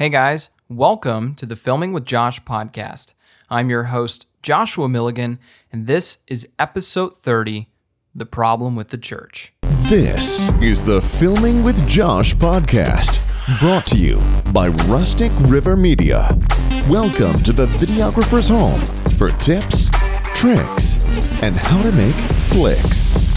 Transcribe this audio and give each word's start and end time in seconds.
Hey 0.00 0.08
guys, 0.08 0.48
welcome 0.70 1.34
to 1.34 1.44
the 1.44 1.56
Filming 1.56 1.92
with 1.92 2.06
Josh 2.06 2.42
podcast. 2.42 3.12
I'm 3.50 3.68
your 3.68 3.82
host, 3.82 4.26
Joshua 4.42 4.88
Milligan, 4.88 5.38
and 5.70 5.86
this 5.86 6.20
is 6.26 6.48
episode 6.58 7.18
30 7.18 7.68
The 8.14 8.24
Problem 8.24 8.76
with 8.76 8.88
the 8.88 8.96
Church. 8.96 9.52
This 9.90 10.50
is 10.62 10.82
the 10.82 11.02
Filming 11.02 11.62
with 11.62 11.86
Josh 11.86 12.34
podcast, 12.34 13.60
brought 13.60 13.86
to 13.88 13.98
you 13.98 14.22
by 14.54 14.68
Rustic 14.88 15.32
River 15.40 15.76
Media. 15.76 16.34
Welcome 16.88 17.42
to 17.42 17.52
the 17.52 17.66
videographer's 17.66 18.48
home 18.48 18.80
for 19.18 19.28
tips, 19.28 19.90
tricks, 20.34 20.96
and 21.42 21.54
how 21.54 21.82
to 21.82 21.92
make 21.92 22.14
flicks. 22.48 23.36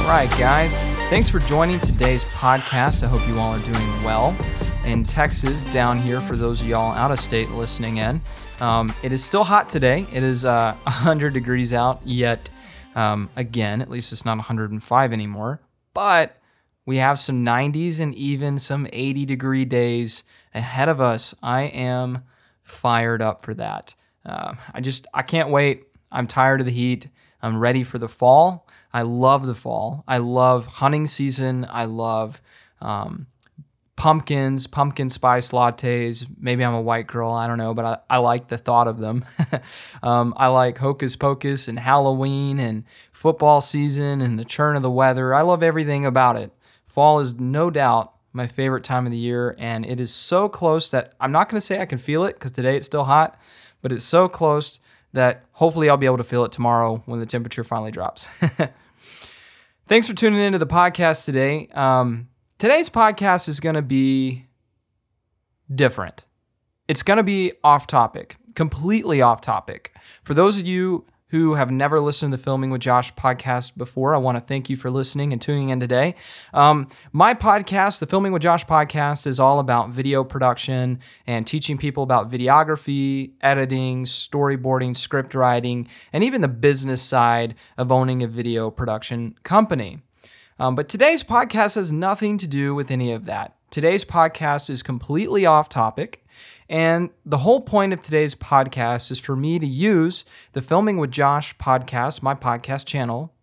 All 0.00 0.10
right, 0.10 0.28
guys, 0.32 0.74
thanks 1.08 1.30
for 1.30 1.38
joining 1.38 1.80
today's 1.80 2.24
podcast. 2.24 3.02
I 3.02 3.06
hope 3.06 3.26
you 3.26 3.38
all 3.38 3.56
are 3.56 3.64
doing 3.64 4.04
well 4.04 4.36
in 4.84 5.02
Texas 5.02 5.64
down 5.72 5.98
here 5.98 6.20
for 6.20 6.36
those 6.36 6.60
of 6.60 6.68
y'all 6.68 6.92
out 6.92 7.10
of 7.10 7.18
state 7.18 7.50
listening 7.50 7.98
in. 7.98 8.20
Um, 8.60 8.92
it 9.02 9.12
is 9.12 9.24
still 9.24 9.44
hot 9.44 9.68
today. 9.68 10.06
It 10.12 10.22
is 10.22 10.44
uh, 10.44 10.74
100 10.84 11.32
degrees 11.32 11.72
out, 11.72 12.00
yet 12.04 12.48
um, 12.94 13.30
again, 13.36 13.82
at 13.82 13.90
least 13.90 14.12
it's 14.12 14.24
not 14.24 14.36
105 14.36 15.12
anymore. 15.12 15.60
But 15.92 16.36
we 16.86 16.98
have 16.98 17.18
some 17.18 17.44
90s 17.44 18.00
and 18.00 18.14
even 18.14 18.58
some 18.58 18.86
80 18.92 19.24
degree 19.26 19.64
days 19.64 20.24
ahead 20.54 20.88
of 20.88 21.00
us. 21.00 21.34
I 21.42 21.62
am 21.62 22.24
fired 22.62 23.22
up 23.22 23.42
for 23.42 23.54
that. 23.54 23.94
Uh, 24.24 24.54
I 24.72 24.80
just, 24.80 25.06
I 25.14 25.22
can't 25.22 25.50
wait. 25.50 25.84
I'm 26.12 26.26
tired 26.26 26.60
of 26.60 26.66
the 26.66 26.72
heat. 26.72 27.08
I'm 27.42 27.58
ready 27.58 27.82
for 27.82 27.98
the 27.98 28.08
fall. 28.08 28.66
I 28.92 29.02
love 29.02 29.46
the 29.46 29.54
fall. 29.54 30.04
I 30.06 30.18
love 30.18 30.66
hunting 30.66 31.06
season. 31.06 31.66
I 31.68 31.84
love 31.84 32.40
um, 32.80 33.26
pumpkins, 33.96 34.66
pumpkin 34.66 35.08
spice 35.08 35.50
lattes. 35.52 36.26
Maybe 36.38 36.64
I'm 36.64 36.74
a 36.74 36.80
white 36.80 37.06
girl, 37.06 37.30
I 37.30 37.46
don't 37.46 37.58
know, 37.58 37.74
but 37.74 37.84
I, 37.84 38.16
I 38.16 38.18
like 38.18 38.48
the 38.48 38.58
thought 38.58 38.88
of 38.88 38.98
them. 38.98 39.24
um, 40.02 40.34
I 40.36 40.48
like 40.48 40.78
Hocus 40.78 41.16
Pocus 41.16 41.68
and 41.68 41.78
Halloween 41.78 42.58
and 42.58 42.84
football 43.12 43.60
season 43.60 44.20
and 44.20 44.38
the 44.38 44.44
churn 44.44 44.76
of 44.76 44.82
the 44.82 44.90
weather. 44.90 45.34
I 45.34 45.42
love 45.42 45.62
everything 45.62 46.04
about 46.04 46.36
it. 46.36 46.52
Fall 46.84 47.20
is 47.20 47.34
no 47.34 47.70
doubt 47.70 48.12
my 48.32 48.46
favorite 48.48 48.82
time 48.82 49.06
of 49.06 49.12
the 49.12 49.18
year, 49.18 49.54
and 49.58 49.86
it 49.86 50.00
is 50.00 50.12
so 50.12 50.48
close 50.48 50.90
that 50.90 51.12
I'm 51.20 51.30
not 51.30 51.48
going 51.48 51.58
to 51.58 51.64
say 51.64 51.80
I 51.80 51.86
can 51.86 51.98
feel 51.98 52.24
it 52.24 52.34
because 52.34 52.50
today 52.50 52.76
it's 52.76 52.86
still 52.86 53.04
hot, 53.04 53.40
but 53.80 53.92
it's 53.92 54.04
so 54.04 54.28
close 54.28 54.80
that 55.12 55.44
hopefully 55.52 55.88
I'll 55.88 55.96
be 55.96 56.06
able 56.06 56.16
to 56.16 56.24
feel 56.24 56.44
it 56.44 56.50
tomorrow 56.50 57.02
when 57.06 57.20
the 57.20 57.26
temperature 57.26 57.62
finally 57.62 57.92
drops. 57.92 58.26
Thanks 59.86 60.08
for 60.08 60.14
tuning 60.14 60.40
into 60.40 60.58
the 60.58 60.66
podcast 60.66 61.24
today. 61.24 61.68
Um, 61.72 62.28
Today's 62.56 62.88
podcast 62.88 63.48
is 63.48 63.58
going 63.58 63.74
to 63.74 63.82
be 63.82 64.46
different. 65.74 66.24
It's 66.86 67.02
going 67.02 67.16
to 67.16 67.24
be 67.24 67.54
off 67.64 67.88
topic, 67.88 68.36
completely 68.54 69.20
off 69.20 69.40
topic. 69.40 69.92
For 70.22 70.34
those 70.34 70.60
of 70.60 70.66
you 70.66 71.04
who 71.28 71.54
have 71.54 71.72
never 71.72 71.98
listened 71.98 72.30
to 72.30 72.36
the 72.36 72.42
Filming 72.42 72.70
with 72.70 72.80
Josh 72.80 73.12
podcast 73.14 73.76
before, 73.76 74.14
I 74.14 74.18
want 74.18 74.36
to 74.36 74.40
thank 74.40 74.70
you 74.70 74.76
for 74.76 74.88
listening 74.88 75.32
and 75.32 75.42
tuning 75.42 75.70
in 75.70 75.80
today. 75.80 76.14
Um, 76.52 76.88
my 77.12 77.34
podcast, 77.34 77.98
the 77.98 78.06
Filming 78.06 78.30
with 78.30 78.42
Josh 78.42 78.64
podcast, 78.64 79.26
is 79.26 79.40
all 79.40 79.58
about 79.58 79.90
video 79.90 80.22
production 80.22 81.00
and 81.26 81.44
teaching 81.44 81.76
people 81.76 82.04
about 82.04 82.30
videography, 82.30 83.32
editing, 83.40 84.04
storyboarding, 84.04 84.96
script 84.96 85.34
writing, 85.34 85.88
and 86.12 86.22
even 86.22 86.40
the 86.40 86.46
business 86.46 87.02
side 87.02 87.56
of 87.76 87.90
owning 87.90 88.22
a 88.22 88.28
video 88.28 88.70
production 88.70 89.36
company. 89.42 90.02
Um, 90.58 90.74
but 90.74 90.88
today's 90.88 91.24
podcast 91.24 91.74
has 91.74 91.92
nothing 91.92 92.38
to 92.38 92.46
do 92.46 92.74
with 92.74 92.90
any 92.90 93.12
of 93.12 93.26
that. 93.26 93.56
Today's 93.70 94.04
podcast 94.04 94.70
is 94.70 94.82
completely 94.82 95.44
off 95.44 95.68
topic. 95.68 96.24
And 96.68 97.10
the 97.26 97.38
whole 97.38 97.60
point 97.60 97.92
of 97.92 98.00
today's 98.00 98.34
podcast 98.34 99.10
is 99.10 99.18
for 99.18 99.36
me 99.36 99.58
to 99.58 99.66
use 99.66 100.24
the 100.52 100.62
Filming 100.62 100.98
with 100.98 101.10
Josh 101.10 101.56
podcast, 101.58 102.22
my 102.22 102.34
podcast 102.34 102.86
channel, 102.86 103.34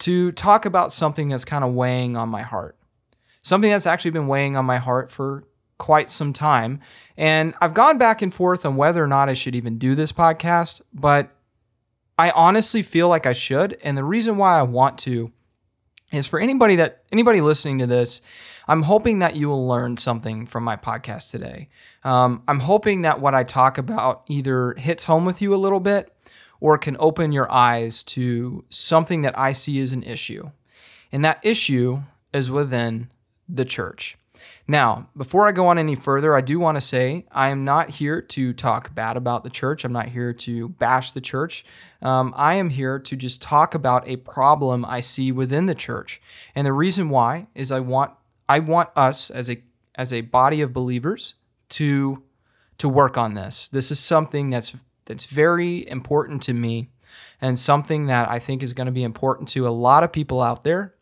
to 0.00 0.30
talk 0.32 0.64
about 0.64 0.92
something 0.92 1.30
that's 1.30 1.44
kind 1.44 1.64
of 1.64 1.72
weighing 1.72 2.16
on 2.16 2.28
my 2.28 2.42
heart. 2.42 2.76
Something 3.42 3.70
that's 3.70 3.86
actually 3.86 4.10
been 4.10 4.28
weighing 4.28 4.56
on 4.56 4.64
my 4.64 4.76
heart 4.76 5.10
for 5.10 5.44
quite 5.78 6.10
some 6.10 6.32
time. 6.32 6.80
And 7.16 7.54
I've 7.60 7.74
gone 7.74 7.98
back 7.98 8.20
and 8.20 8.32
forth 8.32 8.66
on 8.66 8.76
whether 8.76 9.02
or 9.02 9.06
not 9.08 9.28
I 9.28 9.34
should 9.34 9.54
even 9.54 9.78
do 9.78 9.94
this 9.94 10.12
podcast, 10.12 10.82
but 10.92 11.34
I 12.18 12.30
honestly 12.30 12.82
feel 12.82 13.08
like 13.08 13.26
I 13.26 13.32
should. 13.32 13.78
And 13.82 13.96
the 13.96 14.04
reason 14.04 14.36
why 14.36 14.58
I 14.58 14.62
want 14.62 14.98
to 14.98 15.32
is 16.12 16.26
for 16.26 16.40
anybody 16.40 16.76
that 16.76 17.02
anybody 17.12 17.40
listening 17.40 17.78
to 17.78 17.86
this 17.86 18.20
i'm 18.66 18.82
hoping 18.82 19.18
that 19.18 19.36
you 19.36 19.48
will 19.48 19.66
learn 19.66 19.96
something 19.96 20.46
from 20.46 20.64
my 20.64 20.76
podcast 20.76 21.30
today 21.30 21.68
um, 22.04 22.42
i'm 22.48 22.60
hoping 22.60 23.02
that 23.02 23.20
what 23.20 23.34
i 23.34 23.42
talk 23.42 23.78
about 23.78 24.22
either 24.26 24.74
hits 24.74 25.04
home 25.04 25.24
with 25.24 25.42
you 25.42 25.54
a 25.54 25.56
little 25.56 25.80
bit 25.80 26.12
or 26.60 26.76
can 26.76 26.96
open 26.98 27.32
your 27.32 27.50
eyes 27.52 28.02
to 28.02 28.64
something 28.68 29.22
that 29.22 29.38
i 29.38 29.52
see 29.52 29.78
as 29.80 29.92
an 29.92 30.02
issue 30.02 30.50
and 31.12 31.24
that 31.24 31.38
issue 31.42 32.00
is 32.32 32.50
within 32.50 33.10
the 33.48 33.64
church 33.64 34.18
now, 34.70 35.08
before 35.16 35.48
I 35.48 35.52
go 35.52 35.68
on 35.68 35.78
any 35.78 35.94
further, 35.94 36.36
I 36.36 36.42
do 36.42 36.58
want 36.58 36.76
to 36.76 36.80
say 36.80 37.24
I 37.32 37.48
am 37.48 37.64
not 37.64 37.88
here 37.88 38.20
to 38.20 38.52
talk 38.52 38.94
bad 38.94 39.16
about 39.16 39.42
the 39.42 39.50
church. 39.50 39.82
I'm 39.82 39.94
not 39.94 40.08
here 40.08 40.34
to 40.34 40.68
bash 40.68 41.12
the 41.12 41.22
church. 41.22 41.64
Um, 42.00 42.32
I 42.36 42.54
am 42.54 42.70
here 42.70 42.98
to 42.98 43.16
just 43.16 43.42
talk 43.42 43.74
about 43.74 44.06
a 44.08 44.16
problem 44.16 44.84
I 44.84 45.00
see 45.00 45.32
within 45.32 45.66
the 45.66 45.74
church. 45.74 46.20
And 46.54 46.66
the 46.66 46.72
reason 46.72 47.10
why 47.10 47.48
is 47.54 47.72
I 47.72 47.80
want 47.80 48.12
I 48.48 48.60
want 48.60 48.90
us 48.96 49.30
as 49.30 49.50
a 49.50 49.62
as 49.94 50.12
a 50.12 50.22
body 50.22 50.60
of 50.60 50.72
believers 50.72 51.34
to 51.70 52.22
to 52.78 52.88
work 52.88 53.18
on 53.18 53.34
this. 53.34 53.68
This 53.68 53.90
is 53.90 53.98
something 53.98 54.50
that's 54.50 54.76
that's 55.06 55.24
very 55.24 55.88
important 55.88 56.42
to 56.42 56.54
me 56.54 56.90
and 57.40 57.58
something 57.58 58.06
that 58.06 58.28
I 58.28 58.38
think 58.38 58.62
is 58.62 58.72
going 58.72 58.86
to 58.86 58.92
be 58.92 59.02
important 59.02 59.48
to 59.50 59.66
a 59.66 59.70
lot 59.70 60.04
of 60.04 60.12
people 60.12 60.40
out 60.40 60.64
there. 60.64 60.94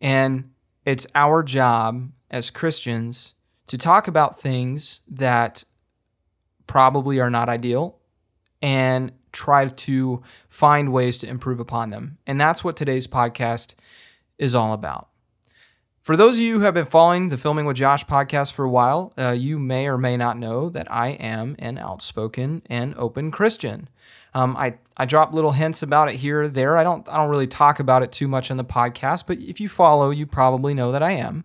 And 0.00 0.52
it's 0.84 1.06
our 1.14 1.42
job 1.42 2.10
as 2.30 2.50
Christians 2.50 3.34
to 3.66 3.78
talk 3.78 4.08
about 4.08 4.40
things 4.40 5.00
that 5.08 5.64
probably 6.66 7.20
are 7.20 7.30
not 7.30 7.48
ideal 7.48 7.98
and 8.62 9.12
try 9.34 9.66
to 9.66 10.22
find 10.48 10.92
ways 10.92 11.18
to 11.18 11.28
improve 11.28 11.60
upon 11.60 11.90
them. 11.90 12.18
And 12.26 12.40
that's 12.40 12.64
what 12.64 12.76
today's 12.76 13.06
podcast 13.06 13.74
is 14.38 14.54
all 14.54 14.72
about. 14.72 15.08
For 16.00 16.16
those 16.16 16.36
of 16.36 16.42
you 16.42 16.58
who 16.58 16.64
have 16.64 16.74
been 16.74 16.84
following 16.84 17.30
the 17.30 17.38
Filming 17.38 17.64
with 17.64 17.76
Josh 17.76 18.04
podcast 18.04 18.52
for 18.52 18.64
a 18.64 18.70
while, 18.70 19.12
uh, 19.18 19.30
you 19.30 19.58
may 19.58 19.86
or 19.86 19.96
may 19.96 20.16
not 20.16 20.38
know 20.38 20.68
that 20.68 20.90
I 20.92 21.08
am 21.08 21.56
an 21.58 21.78
outspoken 21.78 22.62
and 22.66 22.94
open 22.96 23.30
Christian. 23.30 23.88
Um, 24.34 24.56
I 24.56 24.74
I 24.96 25.06
drop 25.06 25.32
little 25.32 25.52
hints 25.52 25.82
about 25.82 26.08
it 26.08 26.16
here 26.16 26.42
or 26.42 26.48
there. 26.48 26.76
I 26.76 26.84
don't 26.84 27.08
I 27.08 27.16
don't 27.16 27.30
really 27.30 27.46
talk 27.46 27.80
about 27.80 28.02
it 28.02 28.12
too 28.12 28.28
much 28.28 28.50
on 28.50 28.58
the 28.58 28.64
podcast, 28.64 29.24
but 29.26 29.38
if 29.38 29.60
you 29.60 29.68
follow, 29.68 30.10
you 30.10 30.26
probably 30.26 30.74
know 30.74 30.92
that 30.92 31.02
I 31.02 31.12
am. 31.12 31.44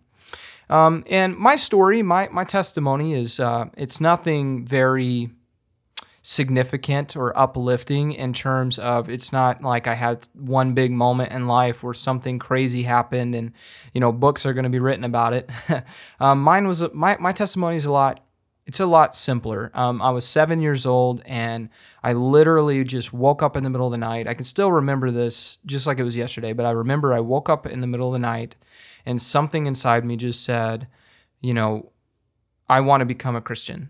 Um, 0.69 1.03
and 1.09 1.38
my 1.38 1.56
story, 1.56 2.01
my 2.03 2.27
my 2.29 2.44
testimony 2.44 3.13
is 3.13 3.39
uh, 3.39 3.67
it's 3.77 4.01
nothing 4.01 4.66
very 4.66 5.29
significant 6.22 7.16
or 7.16 7.38
uplifting 7.38 8.12
in 8.12 8.34
terms 8.34 8.78
of 8.78 9.09
it's 9.09 9.31
not 9.31 9.63
like 9.63 9.88
I 9.88 9.96
had 9.96 10.28
one 10.34 10.74
big 10.74 10.91
moment 10.91 11.31
in 11.31 11.47
life 11.47 11.81
where 11.84 11.94
something 11.94 12.40
crazy 12.40 12.84
happened 12.84 13.35
and 13.35 13.52
you 13.94 14.02
know 14.02 14.12
books 14.12 14.46
are 14.46 14.53
going 14.53 14.63
to 14.63 14.69
be 14.69 14.80
written 14.80 15.03
about 15.03 15.34
it. 15.34 15.50
um, 16.19 16.41
mine 16.41 16.68
was 16.68 16.84
my 16.94 17.18
my 17.19 17.31
testimony 17.31 17.75
is 17.75 17.85
a 17.85 17.91
lot. 17.91 18.25
It's 18.66 18.80
a 18.80 18.85
lot 18.85 19.16
simpler. 19.16 19.72
Um, 19.74 20.00
I 20.00 20.12
was 20.12 20.28
seven 20.28 20.62
years 20.62 20.85
old 20.85 21.24
and 21.25 21.69
I 22.03 22.13
literally 22.13 22.84
just 22.84 23.12
woke 23.12 23.41
up 23.41 23.57
in 23.57 23.63
the 23.63 23.69
middle 23.69 23.88
of 23.88 23.91
the 23.91 23.97
night. 23.97 24.28
I 24.28 24.36
can 24.36 24.44
still 24.44 24.72
remember 24.72 25.09
this 25.09 25.57
just 25.66 25.88
like 25.88 25.97
it 25.97 26.03
was 26.03 26.16
yesterday, 26.16 26.53
but 26.53 26.68
I 26.68 26.72
remember 26.72 27.12
I 27.12 27.19
woke 27.19 27.50
up 27.50 27.66
in 27.66 27.80
the 27.80 27.88
middle 27.88 28.09
of 28.09 28.13
the 28.13 28.19
night 28.19 28.57
and 29.07 29.19
something 29.19 29.66
inside 29.66 30.06
me 30.06 30.18
just 30.18 30.44
said, 30.44 30.88
you 31.41 31.51
know, 31.51 31.91
I 32.69 32.81
want 32.81 33.01
to 33.01 33.06
become 33.06 33.36
a 33.36 33.42
Christian. 33.42 33.89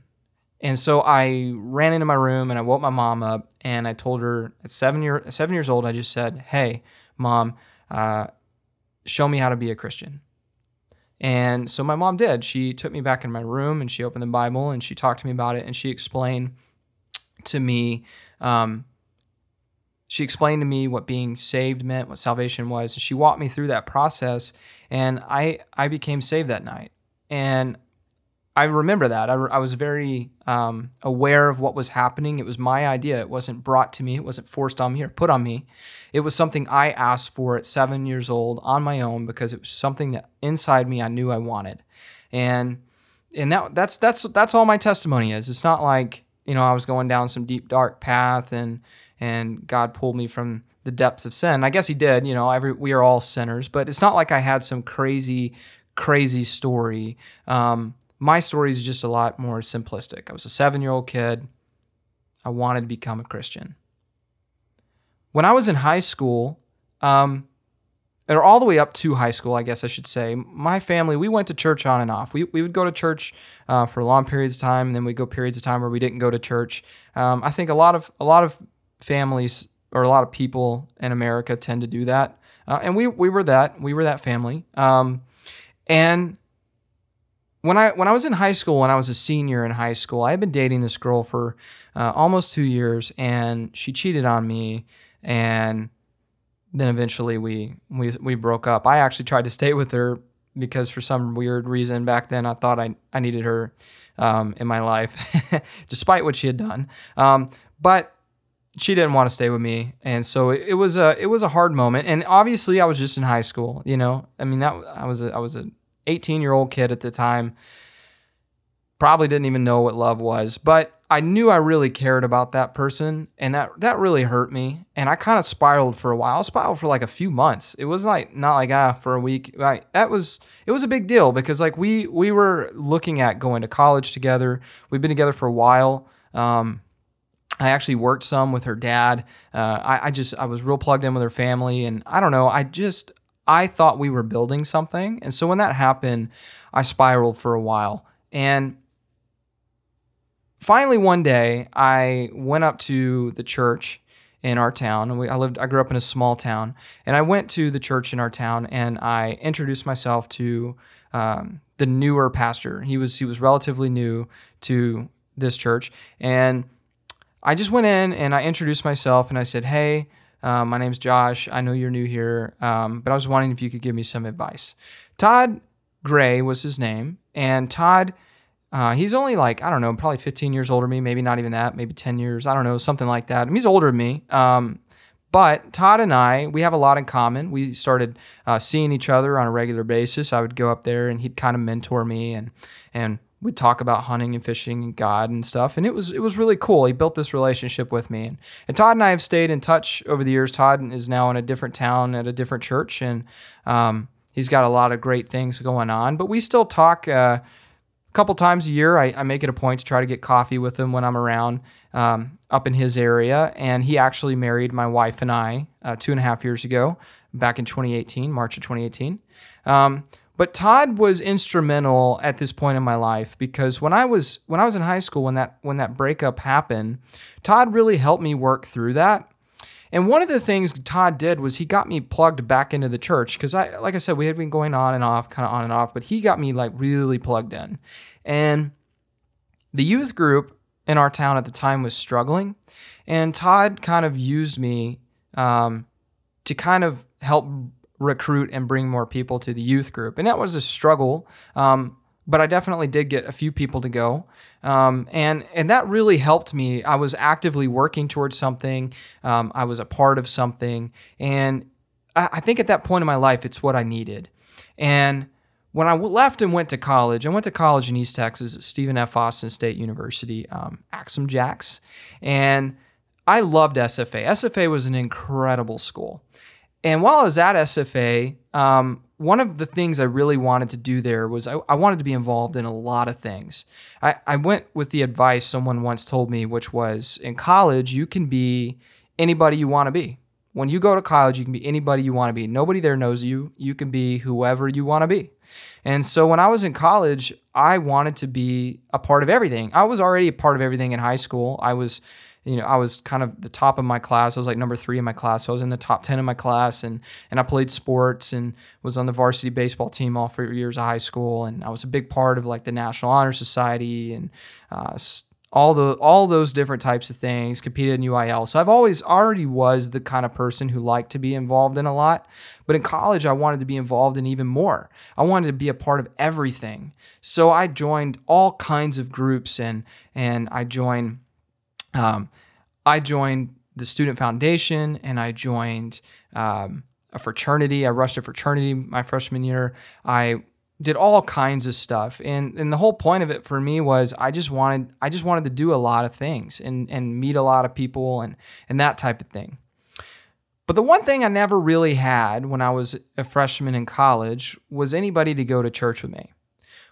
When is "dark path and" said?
47.70-48.82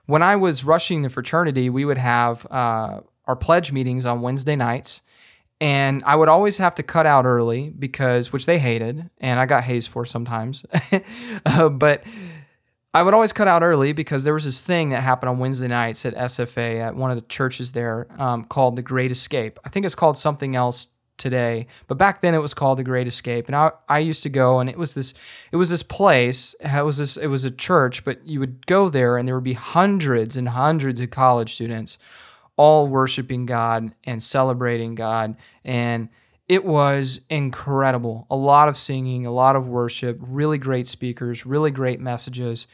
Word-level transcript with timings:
When 0.05 0.23
I 0.23 0.35
was 0.35 0.63
rushing 0.63 1.03
the 1.03 1.09
fraternity, 1.09 1.69
we 1.69 1.85
would 1.85 1.99
have 1.99 2.47
uh, 2.49 3.01
our 3.27 3.35
pledge 3.35 3.71
meetings 3.71 4.05
on 4.05 4.21
Wednesday 4.21 4.55
nights, 4.55 5.01
and 5.59 6.03
I 6.05 6.15
would 6.15 6.29
always 6.29 6.57
have 6.57 6.75
to 6.75 6.83
cut 6.83 7.05
out 7.05 7.25
early 7.25 7.69
because, 7.69 8.31
which 8.31 8.45
they 8.45 8.59
hated, 8.59 9.09
and 9.19 9.39
I 9.39 9.45
got 9.45 9.63
hazed 9.63 9.89
for 9.89 10.05
sometimes. 10.05 10.65
uh, 11.45 11.69
but 11.69 12.03
I 12.93 13.03
would 13.03 13.13
always 13.13 13.33
cut 13.33 13.47
out 13.47 13.63
early 13.63 13.93
because 13.93 14.23
there 14.23 14.33
was 14.33 14.45
this 14.45 14.61
thing 14.61 14.89
that 14.89 15.01
happened 15.01 15.29
on 15.29 15.39
Wednesday 15.39 15.67
nights 15.67 16.05
at 16.05 16.15
SFA 16.15 16.81
at 16.81 16.95
one 16.95 17.11
of 17.11 17.15
the 17.15 17.27
churches 17.27 17.73
there 17.73 18.07
um, 18.19 18.45
called 18.45 18.75
the 18.75 18.81
Great 18.81 19.11
Escape. 19.11 19.59
I 19.65 19.69
think 19.69 19.85
it's 19.85 19.95
called 19.95 20.17
something 20.17 20.55
else 20.55 20.87
today, 21.17 21.67
but 21.87 21.97
back 21.97 22.21
then 22.21 22.33
it 22.33 22.39
was 22.39 22.53
called 22.53 22.79
the 22.79 22.83
Great 22.83 23.07
Escape. 23.07 23.47
And 23.47 23.55
I, 23.55 23.71
I 23.89 23.99
used 23.99 24.23
to 24.23 24.29
go, 24.29 24.59
and 24.59 24.69
it 24.69 24.77
was 24.77 24.93
this 24.93 25.13
it 25.51 25.57
was 25.57 25.69
this 25.69 25.83
place. 25.83 26.55
It 26.59 26.85
was 26.85 26.97
this 26.97 27.17
it 27.17 27.27
was 27.27 27.45
a 27.45 27.51
church, 27.51 28.03
but 28.03 28.25
you 28.25 28.39
would 28.39 28.65
go 28.67 28.89
there, 28.89 29.17
and 29.17 29.27
there 29.27 29.35
would 29.35 29.43
be 29.43 29.53
hundreds 29.53 30.37
and 30.37 30.49
hundreds 30.49 31.01
of 31.01 31.09
college 31.09 31.53
students, 31.53 31.97
all 32.57 32.87
worshiping 32.87 33.45
God 33.45 33.91
and 34.03 34.21
celebrating 34.21 34.95
God, 34.95 35.35
and 35.63 36.09
it 36.47 36.65
was 36.65 37.21
incredible. 37.29 38.25
A 38.29 38.35
lot 38.35 38.69
of 38.69 38.77
singing, 38.77 39.25
a 39.25 39.31
lot 39.31 39.55
of 39.55 39.67
worship, 39.67 40.17
really 40.21 40.57
great 40.57 40.87
speakers, 40.87 41.45
really 41.45 41.71
great 41.71 41.99
messages. 41.99 42.67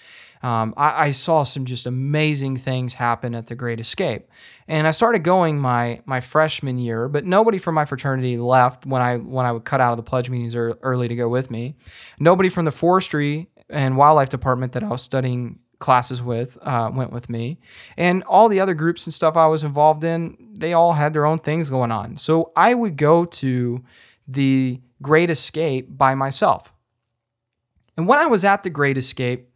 Um, 0.44 0.74
I, 0.76 1.06
I, 1.06 1.12
saw 1.12 1.44
some 1.44 1.64
just 1.64 1.86
amazing 1.86 2.58
things 2.58 2.96
happen 2.96 3.34
at 3.34 3.48
the 3.48 3.56
Great 3.56 3.80
Escape, 3.80 4.28
and 4.68 4.86
I 4.86 4.92
started 4.92 5.24
going 5.24 5.58
my 5.58 6.02
my 6.06 6.20
freshman 6.20 6.78
year. 6.78 7.08
But 7.08 7.24
nobody 7.24 7.58
from 7.58 7.76
my 7.76 7.86
fraternity 7.86 8.38
left 8.38 8.86
when 8.86 9.02
I 9.02 9.16
when 9.18 9.46
I 9.46 9.54
would 9.54 9.64
cut 9.64 9.80
out 9.80 9.94
of 9.94 9.98
the 9.98 10.04
pledge 10.04 10.30
meetings 10.30 10.54
early 10.54 11.08
to 11.08 11.16
go 11.16 11.30
with 11.30 11.50
me. 11.50 11.76
Nobody 12.20 12.50
from 12.50 12.66
the 12.66 12.72
forestry 12.72 13.48
and 13.70 13.96
wildlife 13.96 14.30
department 14.30 14.74
that 14.74 14.84
I 14.84 14.90
was 14.90 15.02
studying 15.02 15.60
classes 15.84 16.22
with 16.22 16.58
uh, 16.62 16.90
went 16.94 17.12
with 17.12 17.30
me. 17.30 17.60
And 17.98 18.24
all 18.24 18.48
the 18.48 18.62
other 18.62 18.74
groups 18.74 19.06
and 19.06 19.14
stuff 19.14 19.36
I 19.36 19.48
was 19.48 19.66
involved 19.66 20.06
in, 20.06 20.38
they 20.54 20.72
all 20.72 20.94
had 20.94 21.12
their 21.12 21.26
own 21.26 21.40
things 21.40 21.70
going 21.70 21.92
on. 21.92 22.16
So 22.16 22.54
I 22.56 22.74
would 22.74 22.96
go 22.96 23.26
to 23.26 23.84
the 24.26 24.80
Great 25.02 25.30
Escape 25.30 25.98
by 25.98 26.16
myself. 26.16 26.74
And 27.98 28.08
when 28.08 28.18
I 28.18 28.28
was 28.28 28.46
at 28.46 28.64
the 28.64 28.70
Great 28.70 28.98
Escape, 28.98 29.50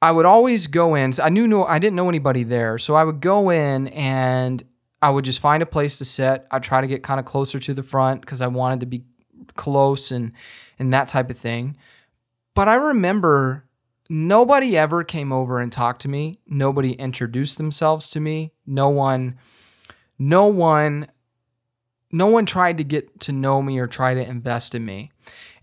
I 0.00 0.12
would 0.12 0.24
always 0.24 0.68
go 0.68 0.94
in. 0.94 1.10
I 1.20 1.28
knew 1.28 1.48
no, 1.48 1.64
I 1.64 1.80
didn't 1.80 1.96
know 1.96 2.08
anybody 2.08 2.44
there, 2.44 2.78
so 2.78 2.94
I 2.94 3.02
would 3.02 3.20
go 3.20 3.50
in 3.50 3.88
and 3.88 4.62
I 5.02 5.10
would 5.10 5.24
just 5.24 5.40
find 5.40 5.62
a 5.64 5.66
place 5.66 5.98
to 5.98 6.04
sit. 6.04 6.46
I'd 6.52 6.62
try 6.62 6.80
to 6.80 6.86
get 6.86 7.02
kind 7.02 7.18
of 7.18 7.26
closer 7.26 7.58
to 7.58 7.74
the 7.74 7.82
front 7.82 8.20
because 8.20 8.40
I 8.40 8.46
wanted 8.46 8.78
to 8.80 8.86
be 8.86 9.02
close 9.56 10.12
and 10.12 10.30
and 10.78 10.92
that 10.92 11.08
type 11.08 11.28
of 11.28 11.36
thing. 11.36 11.76
But 12.54 12.68
I 12.68 12.76
remember 12.76 13.64
nobody 14.08 14.76
ever 14.76 15.04
came 15.04 15.32
over 15.32 15.60
and 15.60 15.72
talked 15.72 16.02
to 16.02 16.08
me. 16.08 16.40
Nobody 16.46 16.92
introduced 16.92 17.58
themselves 17.58 18.08
to 18.10 18.20
me. 18.20 18.52
No 18.66 18.88
one, 18.88 19.38
no 20.18 20.46
one, 20.46 21.08
no 22.10 22.26
one 22.26 22.46
tried 22.46 22.78
to 22.78 22.84
get 22.84 23.20
to 23.20 23.32
know 23.32 23.60
me 23.62 23.78
or 23.78 23.86
try 23.86 24.14
to 24.14 24.26
invest 24.26 24.74
in 24.74 24.84
me. 24.84 25.12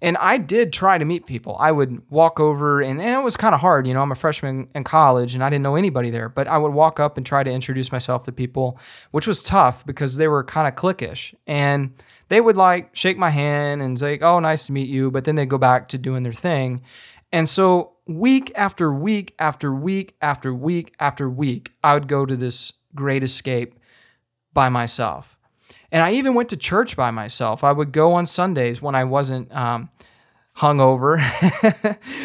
And 0.01 0.17
I 0.17 0.37
did 0.37 0.71
try 0.71 0.97
to 0.97 1.05
meet 1.05 1.25
people. 1.25 1.55
I 1.59 1.71
would 1.71 2.01
walk 2.11 2.39
over, 2.39 2.81
and, 2.81 3.01
and 3.01 3.19
it 3.19 3.23
was 3.23 3.35
kind 3.35 3.55
of 3.55 3.61
hard. 3.61 3.87
You 3.87 3.93
know, 3.93 4.01
I'm 4.01 4.11
a 4.11 4.15
freshman 4.15 4.67
in 4.75 4.83
college 4.83 5.33
and 5.33 5.43
I 5.43 5.49
didn't 5.49 5.63
know 5.63 5.75
anybody 5.75 6.11
there, 6.11 6.29
but 6.29 6.47
I 6.47 6.59
would 6.59 6.73
walk 6.73 6.99
up 6.99 7.17
and 7.17 7.25
try 7.25 7.43
to 7.43 7.51
introduce 7.51 7.91
myself 7.91 8.23
to 8.23 8.31
people, 8.31 8.77
which 9.11 9.25
was 9.25 9.41
tough 9.41 9.85
because 9.85 10.17
they 10.17 10.27
were 10.27 10.43
kind 10.43 10.67
of 10.67 10.75
cliquish. 10.75 11.33
And 11.47 11.93
they 12.27 12.41
would 12.41 12.57
like 12.57 12.95
shake 12.95 13.17
my 13.17 13.31
hand 13.31 13.81
and 13.81 13.97
say, 13.97 14.19
Oh, 14.19 14.39
nice 14.39 14.67
to 14.67 14.73
meet 14.73 14.89
you. 14.89 15.09
But 15.09 15.25
then 15.25 15.35
they'd 15.35 15.49
go 15.49 15.57
back 15.57 15.87
to 15.89 15.97
doing 15.97 16.23
their 16.23 16.31
thing. 16.31 16.81
And 17.35 17.49
so 17.49 17.91
week 18.07 18.49
after 18.55 18.93
week 18.93 19.35
after 19.37 19.73
week 19.73 20.15
after 20.21 20.53
week 20.53 20.93
after 21.01 21.29
week, 21.29 21.73
I 21.83 21.93
would 21.93 22.07
go 22.07 22.25
to 22.25 22.33
this 22.33 22.71
great 22.95 23.25
escape 23.25 23.77
by 24.53 24.69
myself. 24.69 25.37
And 25.91 26.01
I 26.01 26.13
even 26.13 26.33
went 26.33 26.47
to 26.51 26.55
church 26.55 26.95
by 26.95 27.11
myself. 27.11 27.61
I 27.61 27.73
would 27.73 27.91
go 27.91 28.13
on 28.13 28.25
Sundays 28.25 28.81
when 28.81 28.95
I 28.95 29.03
wasn't 29.03 29.53
um, 29.53 29.89
hungover 30.59 31.19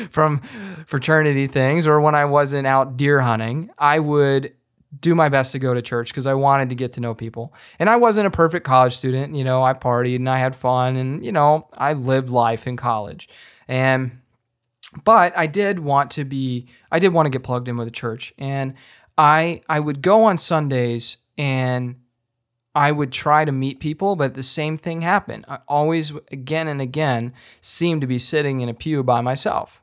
from 0.12 0.42
fraternity 0.86 1.48
things 1.48 1.88
or 1.88 2.00
when 2.00 2.14
I 2.14 2.24
wasn't 2.24 2.68
out 2.68 2.96
deer 2.96 3.18
hunting. 3.18 3.70
I 3.76 3.98
would 3.98 4.54
do 5.00 5.16
my 5.16 5.28
best 5.28 5.50
to 5.50 5.58
go 5.58 5.74
to 5.74 5.82
church 5.82 6.10
because 6.10 6.28
I 6.28 6.34
wanted 6.34 6.68
to 6.68 6.76
get 6.76 6.92
to 6.92 7.00
know 7.00 7.16
people. 7.16 7.52
And 7.80 7.90
I 7.90 7.96
wasn't 7.96 8.28
a 8.28 8.30
perfect 8.30 8.64
college 8.64 8.96
student. 8.96 9.34
You 9.34 9.42
know, 9.42 9.64
I 9.64 9.74
partied 9.74 10.16
and 10.16 10.30
I 10.30 10.38
had 10.38 10.54
fun 10.54 10.94
and, 10.94 11.24
you 11.24 11.32
know, 11.32 11.66
I 11.76 11.94
lived 11.94 12.30
life 12.30 12.68
in 12.68 12.76
college. 12.76 13.28
And 13.66 14.19
but 15.04 15.36
I 15.36 15.46
did 15.46 15.80
want 15.80 16.10
to 16.12 16.24
be 16.24 16.66
I 16.90 16.98
did 16.98 17.12
want 17.12 17.26
to 17.26 17.30
get 17.30 17.42
plugged 17.42 17.68
in 17.68 17.76
with 17.76 17.88
a 17.88 17.92
church 17.92 18.32
and 18.38 18.74
I 19.16 19.62
I 19.68 19.80
would 19.80 20.02
go 20.02 20.24
on 20.24 20.36
Sundays 20.36 21.18
and 21.38 21.96
I 22.74 22.92
would 22.92 23.10
try 23.10 23.44
to 23.44 23.50
meet 23.50 23.80
people, 23.80 24.14
but 24.14 24.34
the 24.34 24.42
same 24.42 24.76
thing 24.76 25.00
happened. 25.00 25.44
I 25.48 25.58
always 25.66 26.12
again 26.30 26.68
and 26.68 26.80
again 26.80 27.32
seemed 27.60 28.00
to 28.00 28.06
be 28.06 28.18
sitting 28.18 28.60
in 28.60 28.68
a 28.68 28.74
pew 28.74 29.02
by 29.02 29.20
myself. 29.20 29.82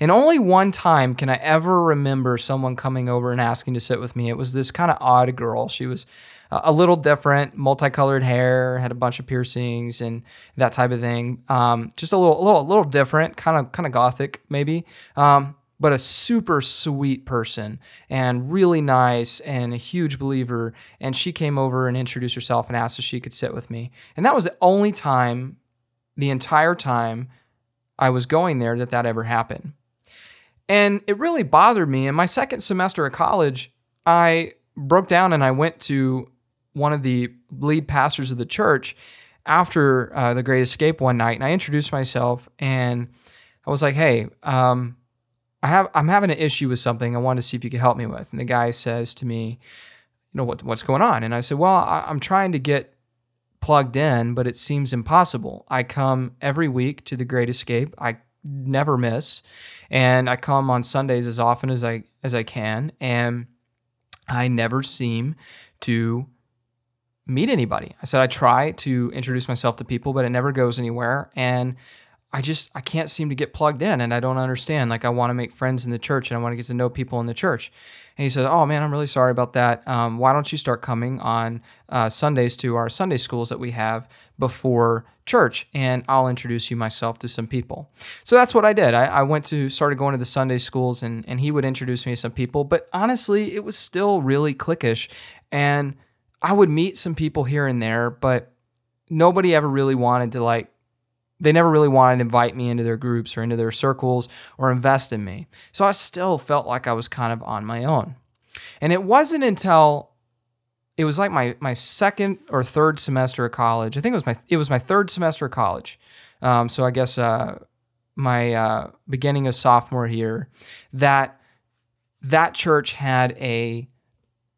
And 0.00 0.10
only 0.10 0.38
one 0.38 0.72
time 0.72 1.14
can 1.14 1.28
I 1.28 1.36
ever 1.36 1.82
remember 1.82 2.38
someone 2.38 2.74
coming 2.74 3.08
over 3.08 3.30
and 3.32 3.40
asking 3.40 3.74
to 3.74 3.80
sit 3.80 4.00
with 4.00 4.16
me. 4.16 4.28
It 4.28 4.36
was 4.36 4.52
this 4.52 4.70
kind 4.70 4.90
of 4.90 4.96
odd 5.00 5.36
girl. 5.36 5.68
She 5.68 5.86
was 5.86 6.06
a 6.50 6.72
little 6.72 6.96
different, 6.96 7.56
multicolored 7.56 8.22
hair, 8.22 8.78
had 8.78 8.90
a 8.90 8.94
bunch 8.94 9.18
of 9.18 9.26
piercings 9.26 10.00
and 10.00 10.22
that 10.56 10.72
type 10.72 10.90
of 10.90 11.00
thing. 11.00 11.42
Um, 11.48 11.90
just 11.96 12.12
a 12.12 12.16
little, 12.16 12.40
a 12.40 12.44
little, 12.44 12.60
a 12.60 12.68
little 12.68 12.84
different, 12.84 13.36
kind 13.36 13.56
of, 13.56 13.72
kind 13.72 13.86
of 13.86 13.92
gothic 13.92 14.42
maybe. 14.48 14.86
Um, 15.16 15.56
but 15.80 15.92
a 15.92 15.98
super 15.98 16.60
sweet 16.60 17.24
person 17.24 17.78
and 18.10 18.50
really 18.50 18.80
nice 18.80 19.40
and 19.40 19.72
a 19.72 19.76
huge 19.76 20.18
believer. 20.18 20.72
And 21.00 21.16
she 21.16 21.32
came 21.32 21.58
over 21.58 21.86
and 21.86 21.96
introduced 21.96 22.34
herself 22.34 22.68
and 22.68 22.76
asked 22.76 22.98
if 22.98 23.04
she 23.04 23.20
could 23.20 23.32
sit 23.32 23.54
with 23.54 23.70
me. 23.70 23.90
And 24.16 24.26
that 24.26 24.34
was 24.34 24.44
the 24.44 24.56
only 24.60 24.90
time, 24.90 25.58
the 26.16 26.30
entire 26.30 26.74
time 26.74 27.28
I 27.98 28.10
was 28.10 28.26
going 28.26 28.58
there, 28.58 28.76
that 28.78 28.90
that 28.90 29.06
ever 29.06 29.24
happened. 29.24 29.72
And 30.68 31.00
it 31.06 31.18
really 31.18 31.42
bothered 31.42 31.88
me. 31.88 32.06
In 32.06 32.14
my 32.14 32.26
second 32.26 32.60
semester 32.60 33.06
of 33.06 33.12
college, 33.12 33.72
I 34.04 34.54
broke 34.76 35.06
down 35.06 35.32
and 35.32 35.42
I 35.42 35.50
went 35.50 35.80
to 35.80 36.30
one 36.72 36.92
of 36.92 37.02
the 37.02 37.32
lead 37.50 37.88
pastors 37.88 38.30
of 38.30 38.38
the 38.38 38.46
church 38.46 38.96
after 39.48 40.14
uh, 40.14 40.34
the 40.34 40.42
Great 40.42 40.60
Escape 40.60 41.00
one 41.00 41.16
night, 41.16 41.36
and 41.36 41.44
I 41.44 41.52
introduced 41.52 41.90
myself, 41.90 42.48
and 42.58 43.08
I 43.66 43.70
was 43.70 43.82
like, 43.82 43.94
"Hey, 43.94 44.28
um, 44.42 44.96
I 45.62 45.68
have 45.68 45.88
I'm 45.94 46.08
having 46.08 46.30
an 46.30 46.38
issue 46.38 46.68
with 46.68 46.78
something. 46.78 47.16
I 47.16 47.18
wanted 47.18 47.40
to 47.40 47.46
see 47.46 47.56
if 47.56 47.64
you 47.64 47.70
could 47.70 47.80
help 47.80 47.96
me 47.96 48.06
with." 48.06 48.30
And 48.30 48.38
the 48.38 48.44
guy 48.44 48.70
says 48.70 49.14
to 49.14 49.26
me, 49.26 49.58
"You 50.32 50.38
know 50.38 50.44
what 50.44 50.62
what's 50.62 50.82
going 50.82 51.02
on?" 51.02 51.24
And 51.24 51.34
I 51.34 51.40
said, 51.40 51.58
"Well, 51.58 51.74
I, 51.74 52.04
I'm 52.06 52.20
trying 52.20 52.52
to 52.52 52.58
get 52.58 52.94
plugged 53.60 53.96
in, 53.96 54.34
but 54.34 54.46
it 54.46 54.56
seems 54.56 54.92
impossible. 54.92 55.66
I 55.68 55.82
come 55.82 56.36
every 56.40 56.68
week 56.68 57.04
to 57.06 57.16
the 57.16 57.24
Great 57.24 57.48
Escape. 57.48 57.94
I 57.98 58.18
never 58.44 58.96
miss, 58.98 59.42
and 59.90 60.28
I 60.28 60.36
come 60.36 60.70
on 60.70 60.82
Sundays 60.82 61.26
as 61.26 61.40
often 61.40 61.70
as 61.70 61.82
I 61.82 62.04
as 62.22 62.34
I 62.34 62.42
can, 62.42 62.92
and 63.00 63.46
I 64.28 64.48
never 64.48 64.82
seem 64.82 65.36
to." 65.80 66.26
Meet 67.28 67.48
anybody. 67.48 67.94
I 68.02 68.06
said 68.06 68.20
I 68.20 68.26
try 68.26 68.72
to 68.72 69.12
introduce 69.14 69.46
myself 69.46 69.76
to 69.76 69.84
people, 69.84 70.12
but 70.12 70.24
it 70.24 70.30
never 70.30 70.50
goes 70.50 70.78
anywhere. 70.78 71.30
And 71.36 71.76
I 72.32 72.40
just 72.42 72.70
I 72.74 72.80
can't 72.80 73.08
seem 73.08 73.28
to 73.28 73.34
get 73.34 73.54
plugged 73.54 73.82
in 73.82 74.00
and 74.00 74.12
I 74.12 74.20
don't 74.20 74.38
understand. 74.38 74.90
Like 74.90 75.04
I 75.04 75.08
want 75.08 75.30
to 75.30 75.34
make 75.34 75.52
friends 75.52 75.84
in 75.84 75.90
the 75.90 75.98
church 75.98 76.30
and 76.30 76.38
I 76.38 76.42
want 76.42 76.52
to 76.52 76.56
get 76.56 76.66
to 76.66 76.74
know 76.74 76.88
people 76.90 77.20
in 77.20 77.26
the 77.26 77.34
church. 77.34 77.72
And 78.16 78.24
he 78.24 78.28
says, 78.28 78.46
"Oh 78.46 78.66
man, 78.66 78.82
I'm 78.82 78.90
really 78.90 79.06
sorry 79.06 79.30
about 79.30 79.52
that. 79.52 79.86
Um, 79.86 80.18
why 80.18 80.32
don't 80.32 80.50
you 80.50 80.58
start 80.58 80.82
coming 80.82 81.20
on 81.20 81.62
uh, 81.88 82.08
Sundays 82.08 82.56
to 82.56 82.74
our 82.76 82.88
Sunday 82.88 83.16
schools 83.16 83.48
that 83.48 83.60
we 83.60 83.70
have 83.70 84.08
before 84.38 85.04
church, 85.24 85.68
and 85.72 86.04
I'll 86.08 86.26
introduce 86.26 86.70
you 86.70 86.76
myself 86.76 87.18
to 87.20 87.28
some 87.28 87.46
people." 87.46 87.90
So 88.24 88.34
that's 88.34 88.54
what 88.54 88.64
I 88.64 88.72
did. 88.72 88.92
I, 88.92 89.04
I 89.04 89.22
went 89.22 89.44
to 89.46 89.70
started 89.70 89.98
going 89.98 90.12
to 90.12 90.18
the 90.18 90.24
Sunday 90.24 90.58
schools, 90.58 91.02
and 91.02 91.24
and 91.28 91.40
he 91.40 91.52
would 91.52 91.64
introduce 91.64 92.06
me 92.06 92.12
to 92.12 92.16
some 92.16 92.32
people. 92.32 92.64
But 92.64 92.88
honestly, 92.92 93.54
it 93.54 93.62
was 93.62 93.78
still 93.78 94.20
really 94.20 94.52
cliquish, 94.52 95.08
and 95.52 95.94
I 96.40 96.52
would 96.52 96.68
meet 96.68 96.96
some 96.96 97.14
people 97.14 97.44
here 97.44 97.66
and 97.66 97.82
there, 97.82 98.10
but 98.10 98.52
nobody 99.10 99.54
ever 99.54 99.68
really 99.68 99.94
wanted 99.94 100.32
to 100.32 100.42
like 100.42 100.70
they 101.40 101.52
never 101.52 101.70
really 101.70 101.88
wanted 101.88 102.16
to 102.16 102.22
invite 102.22 102.56
me 102.56 102.68
into 102.68 102.82
their 102.82 102.96
groups 102.96 103.36
or 103.36 103.42
into 103.42 103.56
their 103.56 103.70
circles 103.70 104.28
or 104.56 104.72
invest 104.72 105.12
in 105.12 105.24
me. 105.24 105.46
So 105.70 105.84
I 105.84 105.92
still 105.92 106.36
felt 106.36 106.66
like 106.66 106.88
I 106.88 106.92
was 106.92 107.06
kind 107.06 107.32
of 107.32 107.42
on 107.44 107.64
my 107.64 107.84
own. 107.84 108.16
And 108.80 108.92
it 108.92 109.04
wasn't 109.04 109.44
until 109.44 110.10
it 110.96 111.04
was 111.04 111.18
like 111.18 111.30
my 111.30 111.56
my 111.60 111.72
second 111.72 112.38
or 112.50 112.64
third 112.64 112.98
semester 112.98 113.44
of 113.44 113.52
college. 113.52 113.96
I 113.96 114.00
think 114.00 114.12
it 114.12 114.16
was 114.16 114.26
my 114.26 114.36
it 114.48 114.56
was 114.56 114.68
my 114.68 114.80
third 114.80 115.10
semester 115.10 115.46
of 115.46 115.52
college. 115.52 115.98
Um, 116.42 116.68
so 116.68 116.84
I 116.84 116.90
guess 116.90 117.18
uh, 117.18 117.60
my 118.16 118.52
uh, 118.52 118.90
beginning 119.08 119.46
of 119.46 119.54
sophomore 119.54 120.06
year 120.06 120.48
that 120.92 121.40
that 122.20 122.54
church 122.54 122.92
had 122.92 123.32
a 123.38 123.88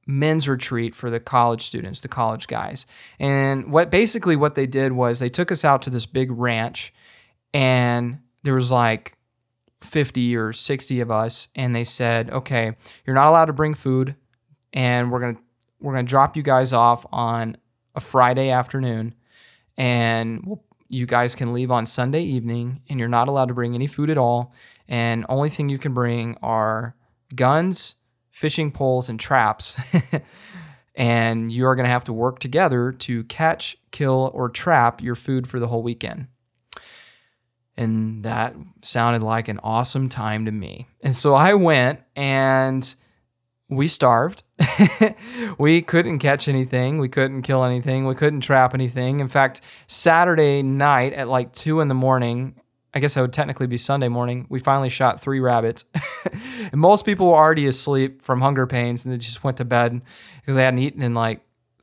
men's 0.07 0.49
retreat 0.49 0.95
for 0.95 1.11
the 1.11 1.21
college 1.21 1.62
students, 1.62 2.00
the 2.00 2.09
college 2.09 2.47
guys. 2.47 2.87
And 3.19 3.71
what 3.73 3.90
basically 3.90 4.37
what 4.37 4.54
they 4.54 4.66
did 4.66 4.92
was 4.92 5.19
they 5.19 5.28
took 5.28 5.52
us 5.52 5.64
out 5.64 5.83
to 5.83 5.90
this 5.90 6.07
big 6.07 6.30
ranch 6.30 6.92
and 7.52 8.19
there 8.42 8.54
was 8.54 8.71
like 8.71 9.16
50 9.80 10.37
or 10.37 10.52
60 10.52 11.00
of 11.00 11.11
us 11.11 11.49
and 11.54 11.75
they 11.75 11.85
said, 11.85 12.30
"Okay, 12.30 12.76
you're 13.07 13.14
not 13.14 13.28
allowed 13.28 13.47
to 13.47 13.52
bring 13.52 13.75
food 13.75 14.16
and 14.73 15.11
we're 15.11 15.21
going 15.21 15.37
to 15.37 15.42
we're 15.80 15.95
going 15.95 16.04
to 16.04 16.11
drop 16.11 16.37
you 16.37 16.42
guys 16.42 16.73
off 16.73 17.07
on 17.11 17.57
a 17.95 18.00
Friday 18.00 18.50
afternoon 18.50 19.14
and 19.78 20.59
you 20.88 21.07
guys 21.07 21.35
can 21.35 21.54
leave 21.54 21.71
on 21.71 21.87
Sunday 21.87 22.23
evening 22.23 22.83
and 22.90 22.99
you're 22.99 23.09
not 23.09 23.28
allowed 23.28 23.49
to 23.49 23.54
bring 23.54 23.75
any 23.75 23.87
food 23.87 24.11
at 24.11 24.19
all 24.19 24.52
and 24.88 25.25
only 25.28 25.49
thing 25.49 25.69
you 25.69 25.78
can 25.78 25.95
bring 25.95 26.37
are 26.42 26.97
guns, 27.35 27.95
fishing 28.30 28.70
poles 28.70 29.08
and 29.08 29.18
traps. 29.18 29.78
and 30.94 31.50
you 31.52 31.66
are 31.66 31.75
going 31.75 31.84
to 31.84 31.90
have 31.90 32.04
to 32.04 32.12
work 32.12 32.38
together 32.38 32.92
to 32.92 33.25
catch, 33.25 33.76
kill 33.90 34.30
or 34.34 34.49
trap 34.49 35.02
your 35.02 35.14
food 35.14 35.49
for 35.49 35.58
the 35.58 35.68
whole 35.68 35.82
weekend. 35.82 36.26
And 37.76 38.25
that 38.25 38.54
sounded 38.82 39.22
like 39.22 39.49
an 39.49 39.58
awesome 39.62 40.08
time 40.08 40.44
to 40.44 40.52
me. 40.52 40.87
And 41.00 41.14
so 41.14 41.34
I 41.34 41.54
went 41.54 42.00
and 42.14 42.94
we 43.70 43.87
starved. 43.87 44.42
we 45.58 45.80
couldn't 45.80 46.18
catch 46.18 46.49
anything. 46.49 46.99
We 46.99 47.08
couldn't 47.08 47.42
kill 47.42 47.64
anything. 47.64 48.04
We 48.04 48.14
couldn't 48.14 48.40
trap 48.42 48.75
anything. 48.75 49.20
In 49.20 49.28
fact, 49.28 49.62
Saturday 49.87 50.62
night 50.62 51.12
at 51.14 51.28
like 51.28 51.52
two 51.52 51.80
in 51.80 51.88
the 51.88 51.94
morning, 51.94 52.56
I 52.92 52.99
guess 52.99 53.16
I 53.16 53.23
would 53.23 53.32
technically 53.32 53.66
be 53.66 53.76
Sunday 53.76 54.09
morning, 54.09 54.47
we 54.49 54.59
finally 54.59 54.88
shot 54.88 55.20
three 55.20 55.40
rabbits. 55.40 55.85
and 56.73 56.80
most 56.80 57.04
people 57.04 57.28
were 57.28 57.37
already 57.37 57.66
asleep 57.66 58.20
from 58.23 58.40
hunger 58.40 58.66
pains 58.66 59.04
and 59.04 59.14
they 59.14 59.18
just 59.18 59.44
went 59.44 59.56
to 59.59 59.64
bed 59.64 60.00
because 60.40 60.56
they 60.56 60.64
hadn't 60.64 60.80
eaten 60.80 61.02
in 61.02 61.14
like 61.14 61.40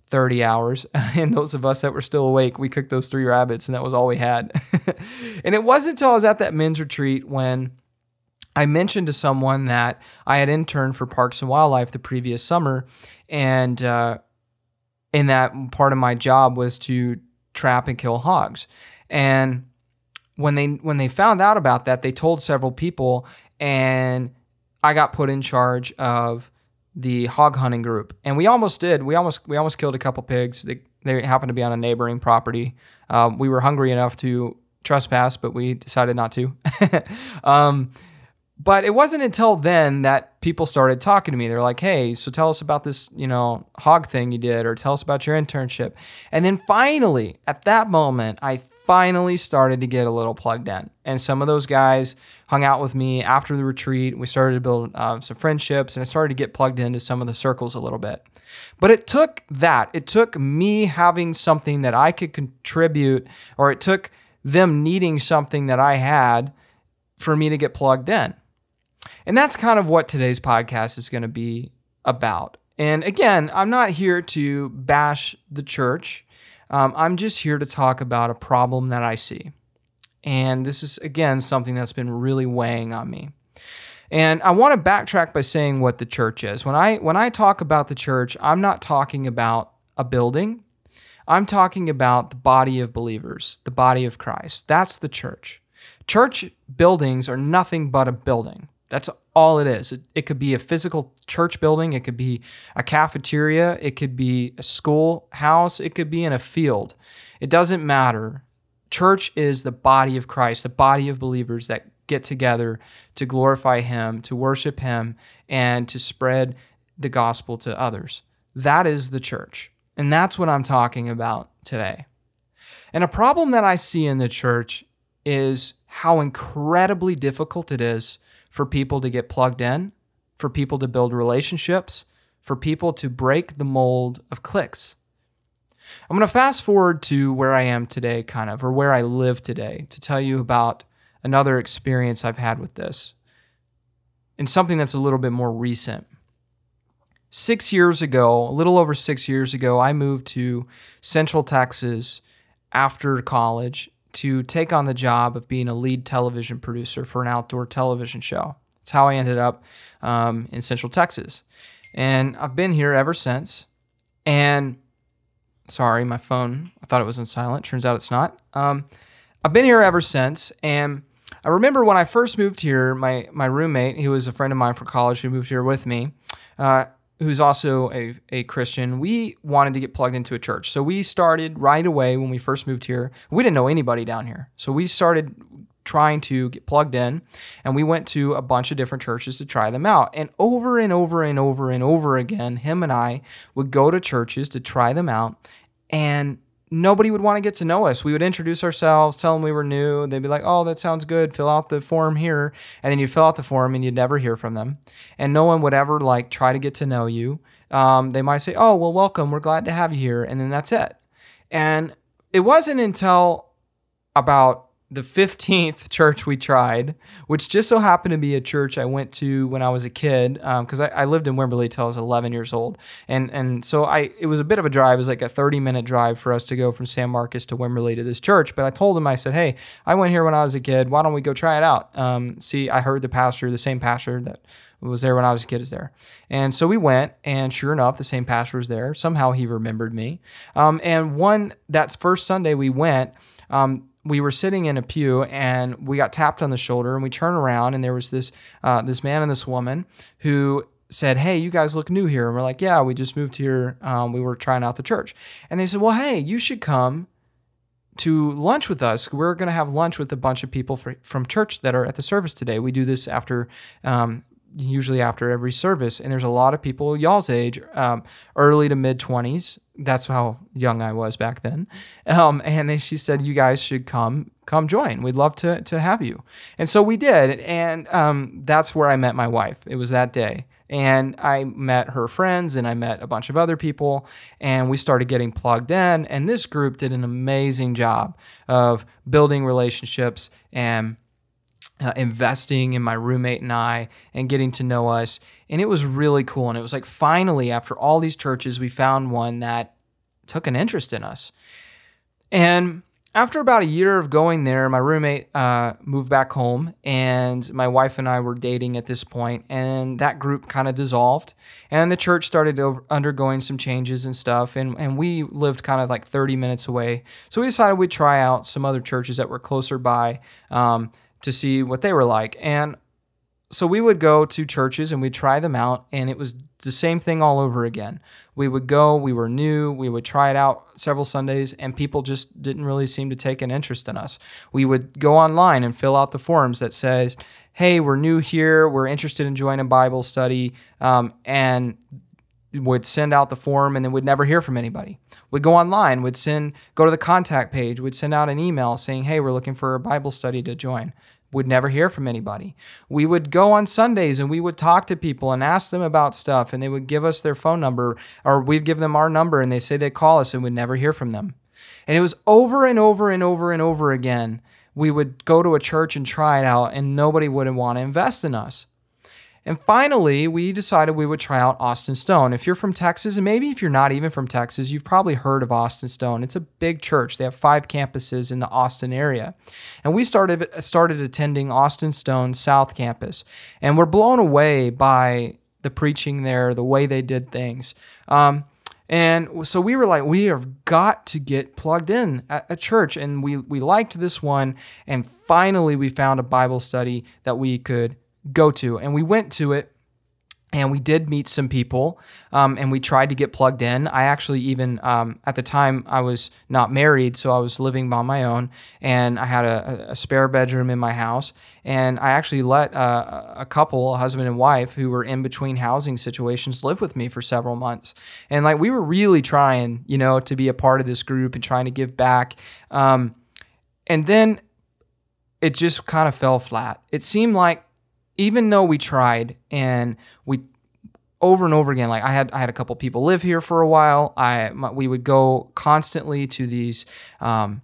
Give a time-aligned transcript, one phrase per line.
[0.10, 0.86] 30 hours.
[0.94, 3.84] and those of us that were still awake, we cooked those three rabbits and that
[3.84, 4.52] was all we had.
[5.46, 7.72] and it wasn't until I was at that men's retreat when
[8.58, 12.88] I mentioned to someone that I had interned for Parks and Wildlife the previous summer,
[13.30, 14.18] and uh,
[15.14, 17.20] in that part of my job was to
[17.54, 18.68] trap and kill hogs.
[19.12, 19.67] And
[20.38, 23.27] when they when they found out about that, they told several people,
[23.60, 24.34] and
[24.84, 26.50] I got put in charge of
[26.96, 28.15] the hog hunting group.
[28.24, 29.03] And we almost did.
[29.03, 30.62] We almost we almost killed a couple pigs.
[30.62, 32.75] They, they happened to be on a neighboring property.
[33.10, 36.56] Um, we were hungry enough to trespass, but we decided not to.
[37.44, 37.91] um,
[38.60, 41.48] but it wasn't until then that people started talking to me.
[41.48, 44.75] They're like, "Hey, so tell us about this, you know, hog thing you did, or
[44.75, 45.94] tell us about your internship."
[46.32, 50.89] And then finally, at that moment, I finally started to get a little plugged in.
[51.06, 52.15] And some of those guys
[52.48, 54.17] hung out with me after the retreat.
[54.17, 57.22] We started to build uh, some friendships, and I started to get plugged into some
[57.22, 58.24] of the circles a little bit.
[58.79, 59.89] But it took that.
[59.94, 64.10] It took me having something that I could contribute, or it took
[64.43, 66.54] them needing something that I had
[67.17, 68.34] for me to get plugged in.
[69.26, 71.71] And that's kind of what today's podcast is going to be
[72.06, 72.58] about.
[72.78, 76.26] And again, I'm not here to bash the church.
[76.69, 79.51] Um, I'm just here to talk about a problem that I see.
[80.23, 83.30] And this is, again, something that's been really weighing on me.
[84.10, 86.65] And I want to backtrack by saying what the church is.
[86.65, 90.63] When I when I talk about the church, I'm not talking about a building.
[91.27, 94.67] I'm talking about the body of believers, the body of Christ.
[94.67, 95.62] That's the church.
[96.08, 98.69] Church buildings are nothing but a building.
[98.88, 99.91] That's all it is.
[99.91, 102.41] It, it, could be a physical church building, it could be
[102.76, 106.95] a cafeteria, it could be a school house, it could be in a field.
[107.39, 108.43] It doesn't matter.
[108.89, 112.80] Church is the body of Christ, the body of believers that get together
[113.13, 115.15] to glorify Him, to worship Him,
[115.47, 116.56] and to spread
[116.97, 118.23] the gospel to others.
[118.56, 119.71] That is the church.
[119.95, 122.08] And that's what I'm talking about today.
[122.91, 124.84] And a problem that I see in the church
[125.23, 128.17] is how incredibly difficult it is
[128.58, 129.91] for people to get plugged in,
[130.36, 132.06] for people to build relationships,
[132.41, 134.96] for people to break the mold of cliques.
[136.10, 139.04] I'm going to fast forward to where I am today, kind of, or where I
[139.04, 140.86] live today, to tell you about
[141.24, 143.13] another experience I've had with this
[144.39, 146.08] and something that's a little bit more recent.
[147.30, 150.65] Six years ago, a little over six years ago, I moved to
[151.00, 152.22] Central Texas
[152.72, 157.27] after college to take on the job of being a lead television producer for an
[157.27, 158.56] outdoor television show.
[158.80, 159.63] That's how I ended up
[160.01, 161.43] um, in Central Texas.
[161.93, 163.67] And I've been here ever since.
[164.25, 164.77] And
[165.67, 167.65] sorry, my phone, I thought it was in silent.
[167.65, 168.39] Turns out it's not.
[168.53, 168.86] Um,
[169.43, 170.51] I've been here ever since.
[170.63, 171.03] And
[171.43, 174.58] I remember when I first moved here, my, my roommate, he was a friend of
[174.58, 176.13] mine from college who moved here with me,
[176.58, 176.86] uh,
[177.19, 180.71] who's also a, a Christian, we wanted to get plugged into a church.
[180.71, 183.12] So we started right away when we first moved here.
[183.32, 184.49] We didn't know anybody down here.
[184.56, 185.36] So we started
[185.84, 187.21] trying to get plugged in
[187.63, 190.10] and we went to a bunch of different churches to try them out.
[190.13, 193.21] And over and over and over and over again, him and I
[193.56, 195.38] would go to churches to try them out
[195.89, 198.03] and nobody would want to get to know us.
[198.03, 200.08] We would introduce ourselves, tell them we were new.
[200.08, 201.36] They'd be like, oh, that sounds good.
[201.36, 202.53] Fill out the form here.
[202.84, 204.77] And then you'd fill out the form and you'd never hear from them.
[205.17, 207.39] And no one would ever like try to get to know you.
[207.71, 209.32] Um, they might say, oh, well, welcome.
[209.32, 210.23] We're glad to have you here.
[210.23, 210.95] And then that's it.
[211.51, 211.93] And
[212.34, 213.47] it wasn't until
[214.15, 216.95] about the 15th church we tried,
[217.28, 219.89] which just so happened to be a church I went to when I was a
[219.89, 223.30] kid, because um, I, I, lived in Wimberley till I was 11 years old, and
[223.32, 224.95] and so I it was a bit of a drive.
[224.95, 227.58] It was like a 30 minute drive for us to go from San Marcos to
[227.58, 228.56] Wimberley to this church.
[228.56, 230.89] But I told him, I said, hey, I went here when I was a kid.
[230.89, 231.97] Why don't we go try it out?
[231.97, 234.41] Um, see, I heard the pastor, the same pastor that
[234.80, 235.91] was there when I was a kid is there.
[236.30, 238.93] And so we went, and sure enough, the same pastor was there.
[238.93, 240.21] Somehow he remembered me.
[240.56, 243.13] Um, and one, that's first Sunday we went,
[243.50, 247.04] um, we were sitting in a pew and we got tapped on the shoulder and
[247.04, 248.32] we turned around and there was this
[248.63, 249.86] uh, this man and this woman
[250.20, 253.36] who said, "Hey, you guys look new here." And we're like, "Yeah, we just moved
[253.36, 253.78] here.
[253.82, 255.13] Um, we were trying out the church."
[255.50, 257.08] And they said, "Well, hey, you should come
[257.98, 259.12] to lunch with us.
[259.12, 261.86] We're going to have lunch with a bunch of people for, from church that are
[261.86, 262.60] at the service today.
[262.60, 263.48] We do this after
[263.84, 264.24] um,
[264.58, 266.00] usually after every service.
[266.00, 268.04] And there's a lot of people y'all's age, um,
[268.36, 269.60] early to mid 20s.
[269.78, 271.67] That's how young I was back then.
[272.08, 274.32] Um, and then she said, You guys should come.
[274.46, 275.02] Come join.
[275.02, 276.24] We'd love to, to have you.
[276.58, 277.41] And so we did.
[277.41, 279.60] And um, that's where I met my wife.
[279.67, 280.46] It was that day.
[280.70, 284.06] And I met her friends and I met a bunch of other people
[284.39, 286.06] and we started getting plugged in.
[286.08, 288.17] And this group did an amazing job
[288.48, 290.98] of building relationships and
[291.80, 295.20] uh, investing in my roommate and I and getting to know us.
[295.50, 296.50] And it was really cool.
[296.50, 299.76] And it was like finally, after all these churches, we found one that
[300.26, 301.32] took an interest in us.
[302.32, 302.84] And
[303.18, 307.68] after about a year of going there, my roommate uh, moved back home, and my
[307.68, 311.34] wife and I were dating at this point, and that group kind of dissolved,
[311.72, 315.82] and the church started over, undergoing some changes and stuff, and and we lived kind
[315.82, 319.30] of like 30 minutes away, so we decided we'd try out some other churches that
[319.30, 320.20] were closer by.
[320.52, 322.38] Um, to see what they were like.
[322.39, 322.75] And
[323.49, 326.71] so we would go to churches and we'd try them out, and it was the
[326.71, 327.99] same thing all over again.
[328.36, 332.01] We would go, we were new, we would try it out several Sundays, and people
[332.01, 334.19] just didn't really seem to take an interest in us.
[334.51, 337.15] We would go online and fill out the forms that says,
[337.53, 341.77] "Hey, we're new here, we're interested in joining Bible study," um, and
[342.54, 345.00] would send out the form and then would never hear from anybody.
[345.32, 348.78] Would go online, would send go to the contact page, would send out an email
[348.78, 350.94] saying, "Hey, we're looking for a Bible study to join."
[351.34, 352.56] Would never hear from anybody.
[352.88, 356.16] We would go on Sundays and we would talk to people and ask them about
[356.16, 359.42] stuff and they would give us their phone number or we'd give them our number
[359.42, 361.36] and they say they'd call us and we'd never hear from them.
[361.86, 364.42] And it was over and over and over and over again.
[364.74, 367.82] We would go to a church and try it out and nobody would want to
[367.82, 368.66] invest in us.
[369.48, 372.34] And finally, we decided we would try out Austin Stone.
[372.34, 375.42] If you're from Texas, and maybe if you're not even from Texas, you've probably heard
[375.42, 376.22] of Austin Stone.
[376.22, 377.18] It's a big church.
[377.18, 379.36] They have five campuses in the Austin area.
[379.86, 383.24] And we started started attending Austin Stone South Campus.
[383.62, 387.74] And we're blown away by the preaching there, the way they did things.
[388.10, 388.44] Um,
[388.90, 392.98] and so we were like, we have got to get plugged in at a church.
[392.98, 394.56] And we, we liked this one.
[394.86, 397.96] And finally, we found a Bible study that we could
[398.32, 398.80] go to.
[398.80, 399.72] And we went to it
[400.54, 402.00] and we did meet some people
[402.32, 403.88] um, and we tried to get plugged in.
[403.88, 407.92] I actually even um, at the time i was not married so i was living
[407.92, 408.50] on my own
[408.82, 411.34] and i had a, a spare bedroom in my house.
[411.66, 415.58] And i actually let uh, a couple a husband and wife who were in between
[415.58, 417.94] housing situations live with me for several months.
[418.30, 421.36] And like we were really trying you know to be a part of this group
[421.36, 422.36] and trying to give back.
[422.72, 423.16] Um,
[423.86, 424.40] and then
[425.42, 426.82] it just kind of fell flat.
[426.92, 427.63] It seemed like
[428.17, 430.41] even though we tried and we
[431.19, 433.62] over and over again like i had i had a couple people live here for
[433.62, 434.13] a while.
[434.15, 436.86] I we would go constantly to these
[437.19, 437.62] um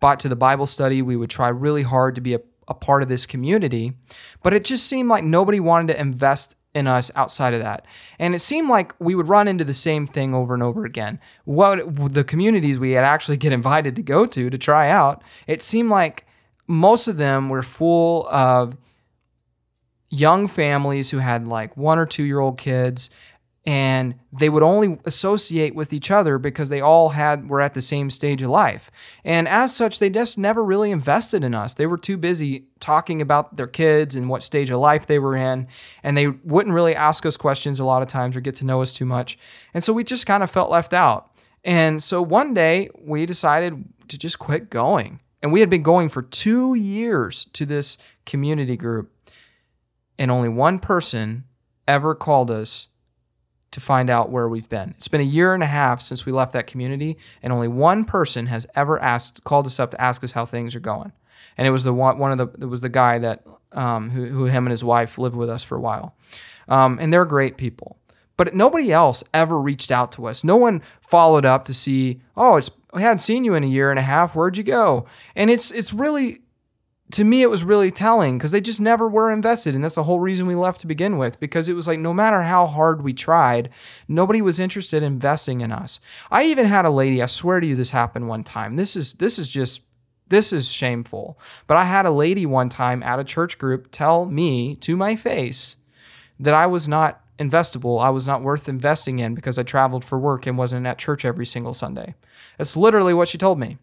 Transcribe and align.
bought 0.00 0.20
to 0.20 0.28
the 0.28 0.36
bible 0.36 0.66
study. 0.66 1.02
We 1.02 1.16
would 1.16 1.30
try 1.30 1.48
really 1.48 1.82
hard 1.82 2.14
to 2.16 2.20
be 2.20 2.34
a, 2.34 2.40
a 2.68 2.74
part 2.74 3.02
of 3.02 3.08
this 3.08 3.26
community 3.26 3.92
but 4.42 4.52
it 4.52 4.64
just 4.64 4.86
seemed 4.86 5.08
like 5.08 5.24
nobody 5.24 5.60
wanted 5.60 5.92
to 5.92 6.00
invest 6.00 6.56
in 6.76 6.86
us 6.86 7.10
outside 7.16 7.54
of 7.54 7.60
that. 7.60 7.86
And 8.18 8.34
it 8.34 8.40
seemed 8.40 8.68
like 8.68 8.94
we 9.00 9.14
would 9.14 9.28
run 9.28 9.48
into 9.48 9.64
the 9.64 9.72
same 9.72 10.06
thing 10.06 10.34
over 10.34 10.52
and 10.52 10.62
over 10.62 10.84
again. 10.84 11.18
What 11.46 12.12
the 12.12 12.22
communities 12.22 12.78
we 12.78 12.92
had 12.92 13.02
actually 13.02 13.38
get 13.38 13.50
invited 13.50 13.96
to 13.96 14.02
go 14.02 14.26
to 14.26 14.50
to 14.50 14.58
try 14.58 14.90
out 14.90 15.22
it 15.46 15.62
seemed 15.62 15.88
like 15.88 16.26
most 16.66 17.08
of 17.08 17.16
them 17.16 17.48
were 17.48 17.62
full 17.62 18.28
of 18.28 18.76
young 20.18 20.46
families 20.46 21.10
who 21.10 21.18
had 21.18 21.46
like 21.46 21.76
one 21.76 21.98
or 21.98 22.06
two 22.06 22.24
year 22.24 22.40
old 22.40 22.58
kids 22.58 23.10
and 23.68 24.14
they 24.32 24.48
would 24.48 24.62
only 24.62 24.96
associate 25.04 25.74
with 25.74 25.92
each 25.92 26.08
other 26.08 26.38
because 26.38 26.68
they 26.68 26.80
all 26.80 27.10
had 27.10 27.50
were 27.50 27.60
at 27.60 27.74
the 27.74 27.80
same 27.80 28.10
stage 28.10 28.40
of 28.40 28.48
life. 28.48 28.92
And 29.24 29.48
as 29.48 29.74
such 29.74 29.98
they 29.98 30.08
just 30.08 30.38
never 30.38 30.64
really 30.64 30.92
invested 30.92 31.42
in 31.42 31.52
us. 31.52 31.74
They 31.74 31.86
were 31.86 31.98
too 31.98 32.16
busy 32.16 32.66
talking 32.78 33.20
about 33.20 33.56
their 33.56 33.66
kids 33.66 34.14
and 34.14 34.28
what 34.28 34.44
stage 34.44 34.70
of 34.70 34.78
life 34.78 35.06
they 35.06 35.18
were 35.18 35.36
in 35.36 35.66
and 36.02 36.16
they 36.16 36.28
wouldn't 36.28 36.74
really 36.74 36.94
ask 36.94 37.26
us 37.26 37.36
questions 37.36 37.80
a 37.80 37.84
lot 37.84 38.02
of 38.02 38.08
times 38.08 38.36
or 38.36 38.40
get 38.40 38.54
to 38.56 38.64
know 38.64 38.82
us 38.82 38.92
too 38.92 39.06
much. 39.06 39.36
And 39.74 39.82
so 39.82 39.92
we 39.92 40.04
just 40.04 40.26
kind 40.26 40.44
of 40.44 40.50
felt 40.50 40.70
left 40.70 40.94
out. 40.94 41.30
And 41.64 42.00
so 42.00 42.22
one 42.22 42.54
day 42.54 42.88
we 42.96 43.26
decided 43.26 43.84
to 44.06 44.16
just 44.16 44.38
quit 44.38 44.70
going. 44.70 45.20
And 45.42 45.52
we 45.52 45.60
had 45.60 45.70
been 45.70 45.82
going 45.82 46.08
for 46.08 46.22
two 46.22 46.74
years 46.74 47.46
to 47.52 47.66
this 47.66 47.98
community 48.24 48.76
group 48.76 49.10
and 50.18 50.30
only 50.30 50.48
one 50.48 50.78
person 50.78 51.44
ever 51.86 52.14
called 52.14 52.50
us 52.50 52.88
to 53.72 53.80
find 53.80 54.08
out 54.08 54.30
where 54.30 54.48
we've 54.48 54.68
been. 54.68 54.94
It's 54.96 55.08
been 55.08 55.20
a 55.20 55.24
year 55.24 55.52
and 55.52 55.62
a 55.62 55.66
half 55.66 56.00
since 56.00 56.24
we 56.24 56.32
left 56.32 56.52
that 56.54 56.66
community, 56.66 57.18
and 57.42 57.52
only 57.52 57.68
one 57.68 58.04
person 58.04 58.46
has 58.46 58.66
ever 58.74 58.98
asked, 59.02 59.44
called 59.44 59.66
us 59.66 59.78
up 59.78 59.90
to 59.90 60.00
ask 60.00 60.24
us 60.24 60.32
how 60.32 60.46
things 60.46 60.74
are 60.74 60.80
going. 60.80 61.12
And 61.58 61.66
it 61.66 61.70
was 61.70 61.84
the 61.84 61.92
one, 61.92 62.18
one 62.18 62.32
of 62.32 62.38
the, 62.38 62.64
it 62.64 62.68
was 62.68 62.80
the 62.80 62.88
guy 62.88 63.18
that, 63.18 63.44
um, 63.72 64.10
who, 64.10 64.26
who 64.26 64.44
him 64.46 64.66
and 64.66 64.70
his 64.70 64.84
wife 64.84 65.18
lived 65.18 65.36
with 65.36 65.50
us 65.50 65.62
for 65.62 65.76
a 65.76 65.80
while. 65.80 66.16
Um, 66.68 66.98
and 67.00 67.12
they're 67.12 67.24
great 67.24 67.56
people. 67.56 67.98
But 68.36 68.54
nobody 68.54 68.92
else 68.92 69.24
ever 69.32 69.58
reached 69.58 69.90
out 69.90 70.12
to 70.12 70.26
us. 70.26 70.44
No 70.44 70.56
one 70.56 70.82
followed 71.00 71.44
up 71.44 71.64
to 71.66 71.74
see, 71.74 72.20
oh, 72.36 72.56
it's, 72.56 72.70
we 72.92 73.02
hadn't 73.02 73.18
seen 73.18 73.44
you 73.44 73.54
in 73.54 73.64
a 73.64 73.68
year 73.68 73.90
and 73.90 73.98
a 73.98 74.02
half. 74.02 74.34
Where'd 74.34 74.58
you 74.58 74.64
go? 74.64 75.06
And 75.34 75.50
it's, 75.50 75.70
it's 75.70 75.92
really 75.92 76.40
to 77.12 77.24
me 77.24 77.42
it 77.42 77.50
was 77.50 77.62
really 77.62 77.90
telling 77.90 78.36
because 78.36 78.50
they 78.50 78.60
just 78.60 78.80
never 78.80 79.08
were 79.08 79.30
invested 79.30 79.74
and 79.74 79.84
that's 79.84 79.94
the 79.94 80.04
whole 80.04 80.20
reason 80.20 80.46
we 80.46 80.54
left 80.54 80.80
to 80.80 80.86
begin 80.86 81.18
with 81.18 81.38
because 81.38 81.68
it 81.68 81.74
was 81.74 81.86
like 81.86 82.00
no 82.00 82.12
matter 82.12 82.42
how 82.42 82.66
hard 82.66 83.02
we 83.02 83.12
tried 83.12 83.70
nobody 84.08 84.42
was 84.42 84.58
interested 84.58 85.02
in 85.02 85.12
investing 85.12 85.60
in 85.60 85.72
us. 85.72 86.00
I 86.30 86.44
even 86.44 86.66
had 86.66 86.84
a 86.84 86.90
lady 86.90 87.22
i 87.22 87.26
swear 87.26 87.60
to 87.60 87.66
you 87.66 87.76
this 87.76 87.90
happened 87.90 88.28
one 88.28 88.44
time. 88.44 88.76
This 88.76 88.96
is 88.96 89.14
this 89.14 89.38
is 89.38 89.48
just 89.48 89.82
this 90.28 90.52
is 90.52 90.70
shameful. 90.70 91.38
But 91.66 91.76
i 91.76 91.84
had 91.84 92.06
a 92.06 92.10
lady 92.10 92.44
one 92.44 92.68
time 92.68 93.02
at 93.02 93.20
a 93.20 93.24
church 93.24 93.58
group 93.58 93.88
tell 93.90 94.26
me 94.26 94.74
to 94.76 94.96
my 94.96 95.14
face 95.14 95.76
that 96.40 96.54
i 96.54 96.66
was 96.66 96.88
not 96.88 97.22
investable 97.38 98.02
i 98.02 98.10
was 98.10 98.26
not 98.26 98.42
worth 98.42 98.68
investing 98.68 99.18
in 99.18 99.34
because 99.34 99.58
i 99.58 99.62
traveled 99.62 100.04
for 100.04 100.18
work 100.18 100.46
and 100.46 100.56
wasn't 100.56 100.86
at 100.86 100.98
church 100.98 101.24
every 101.24 101.46
single 101.46 101.74
sunday. 101.74 102.14
That's 102.58 102.76
literally 102.76 103.14
what 103.14 103.28
she 103.28 103.38
told 103.38 103.58
me. 103.58 103.78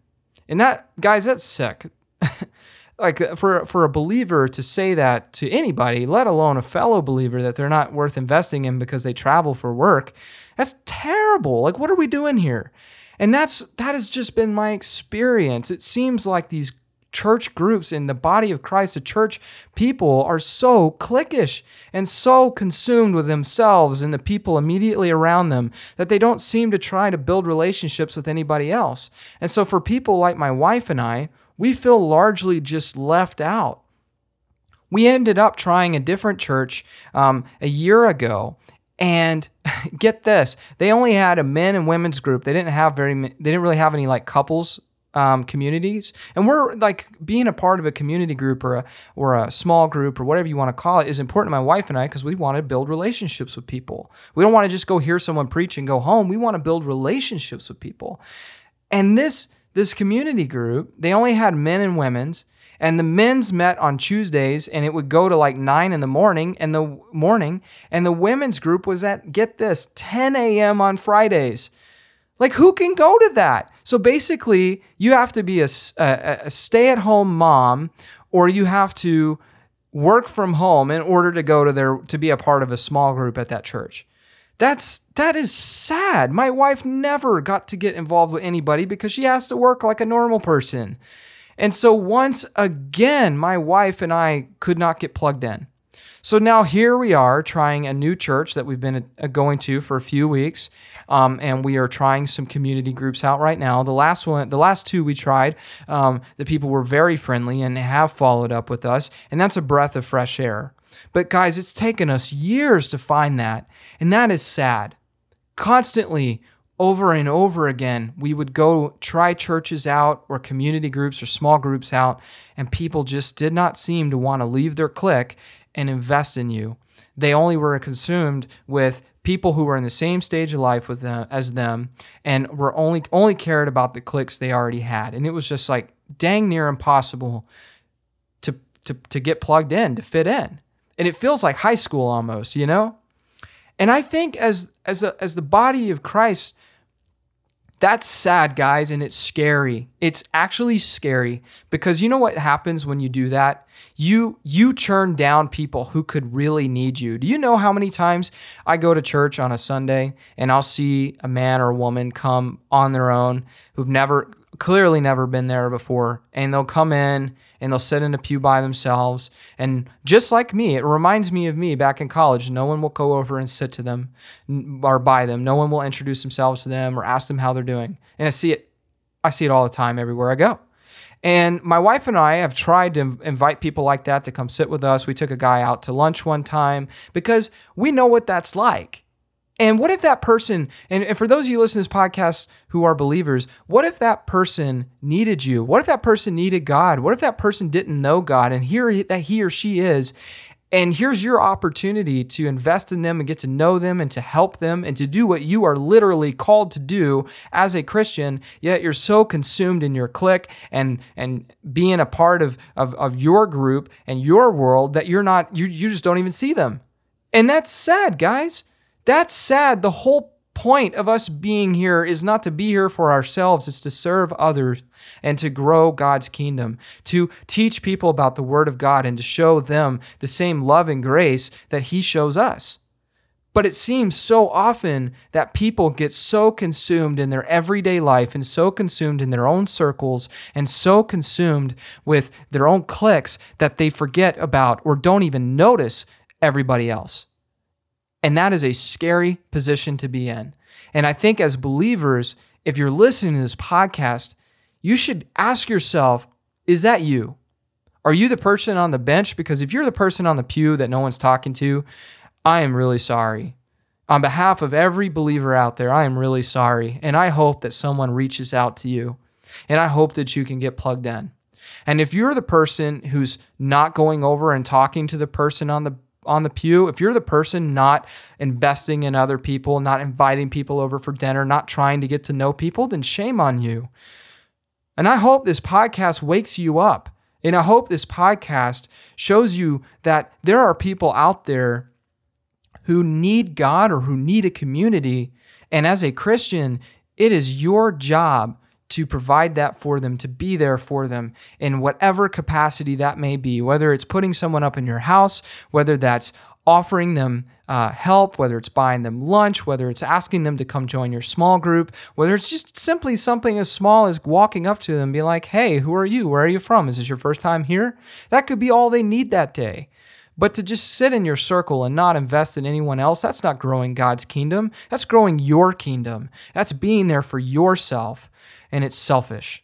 And 0.48 0.60
that 0.60 0.90
guys 1.00 1.24
that's 1.24 1.44
sick 1.44 1.86
like 2.98 3.20
uh, 3.20 3.34
for 3.34 3.64
for 3.66 3.84
a 3.84 3.88
believer 3.88 4.48
to 4.48 4.62
say 4.62 4.94
that 4.94 5.32
to 5.34 5.50
anybody, 5.50 6.06
let 6.06 6.26
alone 6.26 6.56
a 6.56 6.62
fellow 6.62 7.02
believer 7.02 7.42
that 7.42 7.56
they're 7.56 7.68
not 7.68 7.92
worth 7.92 8.16
investing 8.16 8.64
in 8.64 8.78
because 8.78 9.02
they 9.02 9.12
travel 9.12 9.54
for 9.54 9.74
work, 9.74 10.12
that's 10.56 10.76
terrible. 10.84 11.62
Like 11.62 11.78
what 11.78 11.90
are 11.90 11.96
we 11.96 12.06
doing 12.06 12.38
here? 12.38 12.70
And 13.18 13.32
that's 13.32 13.60
that 13.76 13.94
has 13.94 14.08
just 14.08 14.34
been 14.34 14.54
my 14.54 14.70
experience. 14.70 15.70
It 15.70 15.82
seems 15.82 16.26
like 16.26 16.48
these 16.48 16.72
church 17.14 17.54
groups 17.54 17.92
in 17.92 18.08
the 18.08 18.14
body 18.14 18.50
of 18.50 18.60
Christ, 18.60 18.94
the 18.94 19.00
church 19.00 19.40
people 19.74 20.22
are 20.24 20.40
so 20.40 20.90
cliquish 20.90 21.62
and 21.92 22.08
so 22.08 22.50
consumed 22.50 23.14
with 23.14 23.28
themselves 23.28 24.02
and 24.02 24.12
the 24.12 24.18
people 24.18 24.58
immediately 24.58 25.10
around 25.10 25.48
them 25.48 25.70
that 25.96 26.08
they 26.08 26.18
don't 26.18 26.40
seem 26.40 26.72
to 26.72 26.78
try 26.78 27.10
to 27.10 27.16
build 27.16 27.46
relationships 27.46 28.16
with 28.16 28.26
anybody 28.26 28.70
else. 28.70 29.10
And 29.40 29.50
so 29.50 29.64
for 29.64 29.80
people 29.80 30.18
like 30.18 30.36
my 30.36 30.50
wife 30.50 30.90
and 30.90 31.00
I, 31.00 31.28
we 31.56 31.72
feel 31.72 32.06
largely 32.06 32.60
just 32.60 32.96
left 32.96 33.40
out. 33.40 33.82
We 34.90 35.06
ended 35.06 35.38
up 35.38 35.56
trying 35.56 35.96
a 35.96 36.00
different 36.00 36.38
church 36.38 36.84
um, 37.14 37.44
a 37.60 37.68
year 37.68 38.06
ago, 38.06 38.56
and 38.98 39.48
get 39.98 40.22
this: 40.22 40.56
they 40.78 40.92
only 40.92 41.14
had 41.14 41.38
a 41.38 41.44
men 41.44 41.74
and 41.74 41.86
women's 41.86 42.20
group. 42.20 42.44
They 42.44 42.52
didn't 42.52 42.72
have 42.72 42.96
very. 42.96 43.14
They 43.14 43.28
didn't 43.38 43.62
really 43.62 43.76
have 43.76 43.94
any 43.94 44.06
like 44.06 44.26
couples 44.26 44.80
um, 45.14 45.44
communities. 45.44 46.12
And 46.34 46.46
we're 46.46 46.74
like 46.74 47.06
being 47.24 47.46
a 47.46 47.52
part 47.52 47.80
of 47.80 47.86
a 47.86 47.92
community 47.92 48.34
group 48.34 48.64
or 48.64 48.76
a 48.76 48.84
or 49.16 49.34
a 49.34 49.50
small 49.50 49.88
group 49.88 50.20
or 50.20 50.24
whatever 50.24 50.48
you 50.48 50.56
want 50.56 50.68
to 50.68 50.80
call 50.80 51.00
it 51.00 51.08
is 51.08 51.18
important 51.18 51.48
to 51.48 51.58
my 51.58 51.60
wife 51.60 51.88
and 51.88 51.98
I 51.98 52.06
because 52.06 52.24
we 52.24 52.34
want 52.34 52.56
to 52.56 52.62
build 52.62 52.88
relationships 52.88 53.56
with 53.56 53.66
people. 53.66 54.10
We 54.34 54.42
don't 54.44 54.52
want 54.52 54.64
to 54.64 54.68
just 54.68 54.86
go 54.86 54.98
hear 54.98 55.18
someone 55.18 55.48
preach 55.48 55.78
and 55.78 55.86
go 55.86 56.00
home. 56.00 56.28
We 56.28 56.36
want 56.36 56.54
to 56.56 56.58
build 56.58 56.84
relationships 56.84 57.68
with 57.68 57.80
people. 57.80 58.20
And 58.90 59.16
this 59.16 59.48
this 59.74 59.92
community 59.92 60.46
group, 60.46 60.94
they 60.98 61.12
only 61.12 61.34
had 61.34 61.54
men 61.54 61.80
and 61.80 61.96
women's, 61.96 62.44
and 62.80 62.98
the 62.98 63.04
men's 63.04 63.52
met 63.52 63.78
on 63.78 63.98
Tuesdays 63.98 64.66
and 64.68 64.84
it 64.84 64.92
would 64.92 65.08
go 65.08 65.28
to 65.28 65.36
like 65.36 65.56
nine 65.56 65.92
in 65.92 66.00
the 66.00 66.06
morning 66.06 66.56
and 66.58 66.74
the 66.74 66.98
morning, 67.12 67.62
and 67.90 68.04
the 68.04 68.12
women's 68.12 68.58
group 68.58 68.86
was 68.86 69.04
at 69.04 69.32
get 69.32 69.58
this 69.58 69.88
10 69.94 70.36
a.m. 70.36 70.80
on 70.80 70.96
Fridays. 70.96 71.70
Like 72.38 72.54
who 72.54 72.72
can 72.72 72.94
go 72.94 73.16
to 73.18 73.30
that? 73.34 73.72
So 73.84 73.98
basically, 73.98 74.82
you 74.98 75.12
have 75.12 75.32
to 75.32 75.42
be 75.42 75.60
a, 75.60 75.68
a, 75.98 76.38
a 76.44 76.50
stay-at-home 76.50 77.36
mom, 77.36 77.90
or 78.32 78.48
you 78.48 78.64
have 78.64 78.94
to 78.94 79.38
work 79.92 80.26
from 80.26 80.54
home 80.54 80.90
in 80.90 81.00
order 81.00 81.30
to 81.30 81.42
go 81.42 81.64
to 81.64 81.72
their 81.72 81.98
to 82.08 82.18
be 82.18 82.30
a 82.30 82.36
part 82.36 82.62
of 82.62 82.72
a 82.72 82.76
small 82.76 83.14
group 83.14 83.38
at 83.38 83.48
that 83.48 83.64
church. 83.64 84.06
That's 84.58 85.00
that 85.16 85.36
is 85.36 85.52
sad. 85.52 86.32
My 86.32 86.50
wife 86.50 86.84
never 86.84 87.40
got 87.40 87.66
to 87.68 87.76
get 87.76 87.94
involved 87.94 88.32
with 88.32 88.42
anybody 88.42 88.84
because 88.84 89.12
she 89.12 89.24
has 89.24 89.48
to 89.48 89.56
work 89.56 89.82
like 89.82 90.00
a 90.00 90.06
normal 90.06 90.40
person. 90.40 90.96
And 91.56 91.74
so 91.74 91.92
once 91.92 92.44
again, 92.56 93.36
my 93.36 93.56
wife 93.58 94.02
and 94.02 94.12
I 94.12 94.48
could 94.60 94.78
not 94.78 95.00
get 95.00 95.14
plugged 95.14 95.44
in. 95.44 95.66
So 96.22 96.38
now 96.38 96.62
here 96.62 96.96
we 96.96 97.12
are 97.12 97.42
trying 97.42 97.86
a 97.86 97.92
new 97.92 98.16
church 98.16 98.54
that 98.54 98.64
we've 98.64 98.80
been 98.80 99.04
uh, 99.20 99.26
going 99.26 99.58
to 99.58 99.80
for 99.80 99.96
a 99.96 100.00
few 100.00 100.26
weeks. 100.26 100.70
Um, 101.06 101.38
and 101.42 101.62
we 101.62 101.76
are 101.76 101.86
trying 101.86 102.26
some 102.26 102.46
community 102.46 102.94
groups 102.94 103.22
out 103.22 103.40
right 103.40 103.58
now. 103.58 103.82
The 103.82 103.92
last 103.92 104.26
one, 104.26 104.48
the 104.48 104.56
last 104.56 104.86
two 104.86 105.04
we 105.04 105.12
tried, 105.12 105.54
um, 105.86 106.22
the 106.38 106.46
people 106.46 106.70
were 106.70 106.82
very 106.82 107.16
friendly 107.16 107.60
and 107.60 107.76
have 107.76 108.10
followed 108.10 108.50
up 108.50 108.70
with 108.70 108.86
us, 108.86 109.10
and 109.30 109.38
that's 109.38 109.58
a 109.58 109.62
breath 109.62 109.96
of 109.96 110.06
fresh 110.06 110.40
air. 110.40 110.72
But 111.12 111.30
guys, 111.30 111.58
it's 111.58 111.72
taken 111.72 112.10
us 112.10 112.32
years 112.32 112.88
to 112.88 112.98
find 112.98 113.38
that. 113.38 113.68
And 114.00 114.12
that 114.12 114.30
is 114.30 114.42
sad. 114.42 114.96
Constantly, 115.56 116.42
over 116.78 117.12
and 117.12 117.28
over 117.28 117.68
again, 117.68 118.12
we 118.18 118.34
would 118.34 118.52
go 118.52 118.96
try 119.00 119.32
churches 119.32 119.86
out 119.86 120.24
or 120.28 120.38
community 120.38 120.90
groups 120.90 121.22
or 121.22 121.26
small 121.26 121.58
groups 121.58 121.92
out, 121.92 122.20
and 122.56 122.72
people 122.72 123.04
just 123.04 123.36
did 123.36 123.52
not 123.52 123.76
seem 123.76 124.10
to 124.10 124.18
want 124.18 124.40
to 124.40 124.46
leave 124.46 124.76
their 124.76 124.88
clique 124.88 125.36
and 125.74 125.88
invest 125.88 126.36
in 126.36 126.50
you. 126.50 126.76
They 127.16 127.32
only 127.32 127.56
were 127.56 127.78
consumed 127.78 128.48
with 128.66 129.02
people 129.22 129.52
who 129.54 129.64
were 129.64 129.76
in 129.76 129.84
the 129.84 129.90
same 129.90 130.20
stage 130.20 130.52
of 130.52 130.60
life 130.60 130.88
with 130.88 131.00
them 131.00 131.26
as 131.30 131.52
them 131.52 131.90
and 132.24 132.58
were 132.58 132.76
only 132.76 133.02
only 133.12 133.34
cared 133.34 133.68
about 133.68 133.94
the 133.94 134.00
cliques 134.00 134.36
they 134.36 134.52
already 134.52 134.80
had. 134.80 135.14
And 135.14 135.26
it 135.26 135.30
was 135.30 135.48
just 135.48 135.68
like 135.68 135.90
dang 136.18 136.48
near 136.48 136.66
impossible 136.66 137.46
to 138.42 138.56
to 138.84 138.94
to 138.94 139.20
get 139.20 139.40
plugged 139.40 139.72
in, 139.72 139.94
to 139.94 140.02
fit 140.02 140.26
in 140.26 140.60
and 140.98 141.08
it 141.08 141.16
feels 141.16 141.42
like 141.42 141.56
high 141.56 141.74
school 141.74 142.06
almost, 142.06 142.56
you 142.56 142.66
know? 142.66 142.96
And 143.78 143.90
I 143.90 144.02
think 144.02 144.36
as 144.36 144.70
as 144.84 145.02
a, 145.02 145.16
as 145.20 145.34
the 145.34 145.42
body 145.42 145.90
of 145.90 146.02
Christ, 146.02 146.54
that's 147.80 148.06
sad, 148.06 148.56
guys, 148.56 148.90
and 148.90 149.02
it's 149.02 149.16
scary. 149.16 149.88
It's 150.00 150.22
actually 150.32 150.78
scary 150.78 151.42
because 151.70 152.00
you 152.00 152.08
know 152.08 152.18
what 152.18 152.38
happens 152.38 152.86
when 152.86 153.00
you 153.00 153.08
do 153.08 153.28
that? 153.28 153.66
You 153.96 154.38
you 154.42 154.72
turn 154.72 155.16
down 155.16 155.48
people 155.48 155.86
who 155.86 156.02
could 156.02 156.34
really 156.34 156.68
need 156.68 157.00
you. 157.00 157.18
Do 157.18 157.26
you 157.26 157.36
know 157.36 157.56
how 157.56 157.72
many 157.72 157.90
times 157.90 158.30
I 158.66 158.76
go 158.76 158.94
to 158.94 159.02
church 159.02 159.38
on 159.38 159.52
a 159.52 159.58
Sunday 159.58 160.14
and 160.36 160.52
I'll 160.52 160.62
see 160.62 161.16
a 161.20 161.28
man 161.28 161.60
or 161.60 161.70
a 161.70 161.74
woman 161.74 162.12
come 162.12 162.60
on 162.70 162.92
their 162.92 163.10
own 163.10 163.44
who've 163.74 163.88
never 163.88 164.30
clearly 164.58 165.00
never 165.00 165.26
been 165.26 165.48
there 165.48 165.70
before 165.70 166.22
and 166.32 166.52
they'll 166.52 166.64
come 166.64 166.92
in 166.92 167.34
and 167.60 167.72
they'll 167.72 167.78
sit 167.78 168.02
in 168.02 168.14
a 168.14 168.18
pew 168.18 168.38
by 168.38 168.60
themselves. 168.60 169.30
And 169.58 169.88
just 170.04 170.30
like 170.30 170.54
me, 170.54 170.76
it 170.76 170.84
reminds 170.84 171.32
me 171.32 171.46
of 171.46 171.56
me 171.56 171.74
back 171.74 172.00
in 172.00 172.08
college. 172.08 172.50
No 172.50 172.64
one 172.64 172.82
will 172.82 172.88
go 172.88 173.14
over 173.14 173.38
and 173.38 173.48
sit 173.48 173.72
to 173.72 173.82
them 173.82 174.12
or 174.82 174.98
by 174.98 175.26
them. 175.26 175.44
No 175.44 175.56
one 175.56 175.70
will 175.70 175.82
introduce 175.82 176.22
themselves 176.22 176.62
to 176.64 176.68
them 176.68 176.98
or 176.98 177.04
ask 177.04 177.28
them 177.28 177.38
how 177.38 177.52
they're 177.52 177.62
doing. 177.62 177.98
And 178.18 178.26
I 178.26 178.30
see 178.30 178.52
it, 178.52 178.70
I 179.22 179.30
see 179.30 179.44
it 179.44 179.50
all 179.50 179.64
the 179.64 179.74
time 179.74 179.98
everywhere 179.98 180.30
I 180.30 180.34
go. 180.34 180.60
And 181.22 181.62
my 181.62 181.78
wife 181.78 182.06
and 182.06 182.18
I 182.18 182.34
have 182.34 182.54
tried 182.54 182.92
to 182.94 183.18
invite 183.22 183.62
people 183.62 183.82
like 183.82 184.04
that 184.04 184.24
to 184.24 184.32
come 184.32 184.50
sit 184.50 184.68
with 184.68 184.84
us. 184.84 185.06
We 185.06 185.14
took 185.14 185.30
a 185.30 185.36
guy 185.36 185.62
out 185.62 185.82
to 185.84 185.92
lunch 185.92 186.26
one 186.26 186.44
time 186.44 186.86
because 187.14 187.50
we 187.74 187.90
know 187.90 188.06
what 188.06 188.26
that's 188.26 188.54
like. 188.54 189.03
And 189.58 189.78
what 189.78 189.90
if 189.90 190.00
that 190.02 190.20
person, 190.20 190.68
and 190.90 191.16
for 191.16 191.28
those 191.28 191.46
of 191.46 191.50
you 191.50 191.60
listening 191.60 191.84
to 191.84 191.88
this 191.88 191.96
podcast 191.96 192.48
who 192.68 192.82
are 192.82 192.94
believers, 192.94 193.46
what 193.66 193.84
if 193.84 194.00
that 194.00 194.26
person 194.26 194.86
needed 195.00 195.44
you? 195.44 195.62
What 195.62 195.80
if 195.80 195.86
that 195.86 196.02
person 196.02 196.34
needed 196.34 196.64
God? 196.64 196.98
What 197.00 197.14
if 197.14 197.20
that 197.20 197.38
person 197.38 197.68
didn't 197.68 198.00
know 198.00 198.20
God 198.20 198.52
and 198.52 198.64
here 198.64 199.02
that 199.04 199.22
he 199.22 199.42
or 199.44 199.50
she 199.50 199.78
is? 199.78 200.12
And 200.72 200.92
here's 200.92 201.22
your 201.22 201.40
opportunity 201.40 202.24
to 202.24 202.48
invest 202.48 202.90
in 202.90 203.02
them 203.02 203.20
and 203.20 203.28
get 203.28 203.38
to 203.40 203.46
know 203.46 203.78
them 203.78 204.00
and 204.00 204.10
to 204.10 204.20
help 204.20 204.58
them 204.58 204.82
and 204.82 204.96
to 204.96 205.06
do 205.06 205.24
what 205.24 205.42
you 205.42 205.62
are 205.62 205.76
literally 205.76 206.32
called 206.32 206.72
to 206.72 206.80
do 206.80 207.26
as 207.52 207.76
a 207.76 207.84
Christian, 207.84 208.40
yet 208.60 208.82
you're 208.82 208.92
so 208.92 209.24
consumed 209.24 209.84
in 209.84 209.94
your 209.94 210.08
clique 210.08 210.48
and 210.72 210.98
and 211.16 211.52
being 211.72 212.00
a 212.00 212.06
part 212.06 212.42
of, 212.42 212.58
of, 212.74 212.92
of 212.94 213.14
your 213.14 213.46
group 213.46 213.88
and 214.04 214.20
your 214.20 214.50
world 214.50 214.94
that 214.94 215.06
you're 215.06 215.22
not, 215.22 215.54
you, 215.54 215.66
you 215.66 215.88
just 215.88 216.02
don't 216.02 216.18
even 216.18 216.32
see 216.32 216.52
them. 216.52 216.80
And 217.32 217.48
that's 217.48 217.70
sad, 217.70 218.18
guys. 218.18 218.64
That's 219.04 219.34
sad. 219.34 219.82
The 219.82 219.90
whole 219.90 220.34
point 220.54 220.94
of 220.94 221.08
us 221.08 221.28
being 221.28 221.74
here 221.74 222.04
is 222.04 222.24
not 222.24 222.42
to 222.44 222.50
be 222.50 222.68
here 222.68 222.88
for 222.88 223.10
ourselves, 223.12 223.68
it's 223.68 223.80
to 223.80 223.90
serve 223.90 224.32
others 224.34 224.82
and 225.22 225.38
to 225.38 225.50
grow 225.50 225.92
God's 225.92 226.28
kingdom, 226.28 226.78
to 227.04 227.28
teach 227.46 227.82
people 227.82 228.08
about 228.08 228.36
the 228.36 228.42
Word 228.42 228.68
of 228.68 228.78
God 228.78 229.04
and 229.04 229.16
to 229.16 229.22
show 229.22 229.60
them 229.60 230.00
the 230.20 230.26
same 230.26 230.62
love 230.62 230.88
and 230.88 231.02
grace 231.02 231.50
that 231.68 231.82
He 231.82 232.00
shows 232.00 232.36
us. 232.36 232.78
But 233.52 233.66
it 233.66 233.74
seems 233.74 234.16
so 234.16 234.48
often 234.48 235.12
that 235.30 235.54
people 235.54 235.90
get 235.90 236.12
so 236.12 236.50
consumed 236.50 237.20
in 237.20 237.30
their 237.30 237.46
everyday 237.46 238.00
life 238.00 238.34
and 238.34 238.44
so 238.44 238.72
consumed 238.72 239.20
in 239.20 239.30
their 239.30 239.46
own 239.46 239.68
circles 239.68 240.28
and 240.56 240.68
so 240.68 241.04
consumed 241.04 241.76
with 242.04 242.32
their 242.50 242.66
own 242.66 242.82
cliques 242.82 243.38
that 243.58 243.78
they 243.78 243.90
forget 243.90 244.36
about 244.38 244.80
or 244.84 244.96
don't 244.96 245.22
even 245.22 245.54
notice 245.54 246.04
everybody 246.42 246.90
else. 246.90 247.26
And 248.24 248.38
that 248.38 248.54
is 248.54 248.64
a 248.64 248.72
scary 248.72 249.36
position 249.50 249.98
to 249.98 250.08
be 250.08 250.30
in. 250.30 250.54
And 250.94 251.06
I 251.06 251.12
think 251.12 251.40
as 251.40 251.56
believers, 251.56 252.36
if 252.64 252.78
you're 252.78 252.90
listening 252.90 253.34
to 253.34 253.42
this 253.42 253.54
podcast, 253.54 254.34
you 254.80 254.96
should 254.96 255.26
ask 255.36 255.68
yourself, 255.68 256.26
is 256.66 256.80
that 256.80 257.02
you? 257.02 257.36
Are 258.02 258.14
you 258.14 258.28
the 258.30 258.38
person 258.38 258.78
on 258.78 258.92
the 258.92 258.98
bench? 258.98 259.36
Because 259.36 259.60
if 259.60 259.74
you're 259.74 259.84
the 259.84 259.92
person 259.92 260.24
on 260.24 260.36
the 260.36 260.42
pew 260.42 260.74
that 260.78 260.88
no 260.88 261.00
one's 261.00 261.18
talking 261.18 261.52
to, 261.52 261.84
I 262.46 262.62
am 262.62 262.74
really 262.74 262.98
sorry. 262.98 263.56
On 264.08 264.22
behalf 264.22 264.62
of 264.62 264.72
every 264.72 265.10
believer 265.10 265.54
out 265.54 265.76
there, 265.76 265.92
I 265.92 266.04
am 266.04 266.18
really 266.18 266.42
sorry. 266.42 266.98
And 267.02 267.18
I 267.18 267.28
hope 267.28 267.60
that 267.60 267.74
someone 267.74 268.10
reaches 268.10 268.54
out 268.54 268.74
to 268.78 268.88
you. 268.88 269.18
And 269.68 269.78
I 269.78 269.88
hope 269.88 270.14
that 270.14 270.34
you 270.34 270.46
can 270.46 270.60
get 270.60 270.78
plugged 270.78 271.04
in. 271.04 271.32
And 271.86 272.00
if 272.00 272.14
you're 272.14 272.34
the 272.34 272.40
person 272.40 273.02
who's 273.02 273.36
not 273.58 273.94
going 273.94 274.24
over 274.24 274.52
and 274.52 274.64
talking 274.64 275.06
to 275.08 275.18
the 275.18 275.26
person 275.26 275.68
on 275.68 275.84
the 275.84 275.96
on 276.26 276.42
the 276.42 276.50
pew, 276.50 276.88
if 276.88 277.00
you're 277.00 277.12
the 277.12 277.20
person 277.20 277.74
not 277.74 278.06
investing 278.38 279.02
in 279.02 279.14
other 279.14 279.38
people, 279.38 279.80
not 279.80 280.00
inviting 280.00 280.50
people 280.50 280.80
over 280.80 280.98
for 280.98 281.12
dinner, 281.12 281.44
not 281.44 281.68
trying 281.68 282.00
to 282.00 282.08
get 282.08 282.24
to 282.24 282.32
know 282.32 282.52
people, 282.52 282.86
then 282.86 283.02
shame 283.02 283.40
on 283.40 283.58
you. 283.58 283.88
And 284.96 285.08
I 285.08 285.16
hope 285.16 285.44
this 285.44 285.60
podcast 285.60 286.22
wakes 286.22 286.58
you 286.58 286.78
up. 286.78 287.10
And 287.42 287.54
I 287.54 287.62
hope 287.62 287.88
this 287.88 288.06
podcast 288.06 288.88
shows 289.16 289.56
you 289.56 289.82
that 290.02 290.32
there 290.42 290.60
are 290.60 290.74
people 290.74 291.12
out 291.12 291.44
there 291.44 291.90
who 292.84 293.04
need 293.04 293.54
God 293.54 293.92
or 293.92 294.00
who 294.00 294.16
need 294.16 294.44
a 294.44 294.50
community. 294.50 295.32
And 295.70 295.86
as 295.86 296.02
a 296.02 296.12
Christian, 296.12 296.80
it 297.16 297.32
is 297.32 297.62
your 297.62 297.92
job 297.92 298.56
to 298.90 299.06
provide 299.06 299.54
that 299.54 299.80
for 299.80 299.98
them, 299.98 300.16
to 300.18 300.28
be 300.28 300.56
there 300.56 300.78
for 300.78 301.08
them 301.08 301.32
in 301.58 301.80
whatever 301.80 302.28
capacity 302.28 302.94
that 302.96 303.18
may 303.18 303.36
be, 303.36 303.60
whether 303.60 303.92
it's 303.92 304.04
putting 304.04 304.32
someone 304.32 304.62
up 304.62 304.76
in 304.76 304.86
your 304.86 305.00
house, 305.00 305.42
whether 305.70 305.96
that's 305.96 306.32
offering 306.66 307.14
them 307.14 307.46
uh, 307.68 307.90
help, 307.90 308.38
whether 308.38 308.58
it's 308.58 308.68
buying 308.68 309.02
them 309.02 309.22
lunch, 309.22 309.66
whether 309.66 309.88
it's 309.88 310.02
asking 310.02 310.42
them 310.42 310.56
to 310.56 310.64
come 310.64 310.86
join 310.86 311.12
your 311.12 311.22
small 311.22 311.58
group, 311.58 311.94
whether 312.14 312.34
it's 312.34 312.50
just 312.50 312.78
simply 312.78 313.16
something 313.16 313.58
as 313.58 313.70
small 313.70 314.06
as 314.06 314.22
walking 314.24 314.66
up 314.66 314.78
to 314.78 314.92
them 314.92 315.04
and 315.04 315.12
be 315.12 315.22
like, 315.22 315.46
hey, 315.46 315.78
who 315.78 315.94
are 315.94 316.06
you? 316.06 316.28
Where 316.28 316.44
are 316.44 316.48
you 316.48 316.58
from? 316.58 316.88
Is 316.88 316.96
this 316.98 317.08
your 317.08 317.18
first 317.18 317.40
time 317.40 317.64
here? 317.64 317.98
That 318.28 318.46
could 318.46 318.58
be 318.58 318.70
all 318.70 318.90
they 318.90 319.02
need 319.02 319.30
that 319.30 319.54
day. 319.54 319.88
But 320.36 320.52
to 320.54 320.62
just 320.62 320.90
sit 320.90 321.12
in 321.12 321.24
your 321.24 321.36
circle 321.36 321.84
and 321.84 321.94
not 321.94 322.16
invest 322.16 322.56
in 322.56 322.66
anyone 322.66 322.98
else, 322.98 323.22
that's 323.22 323.44
not 323.44 323.58
growing 323.58 323.94
God's 323.94 324.24
kingdom. 324.24 324.72
That's 324.90 325.04
growing 325.04 325.38
your 325.38 325.72
kingdom. 325.72 326.28
That's 326.54 326.72
being 326.72 327.06
there 327.06 327.22
for 327.22 327.38
yourself 327.38 328.28
and 328.74 328.82
it's 328.82 328.98
selfish. 328.98 329.62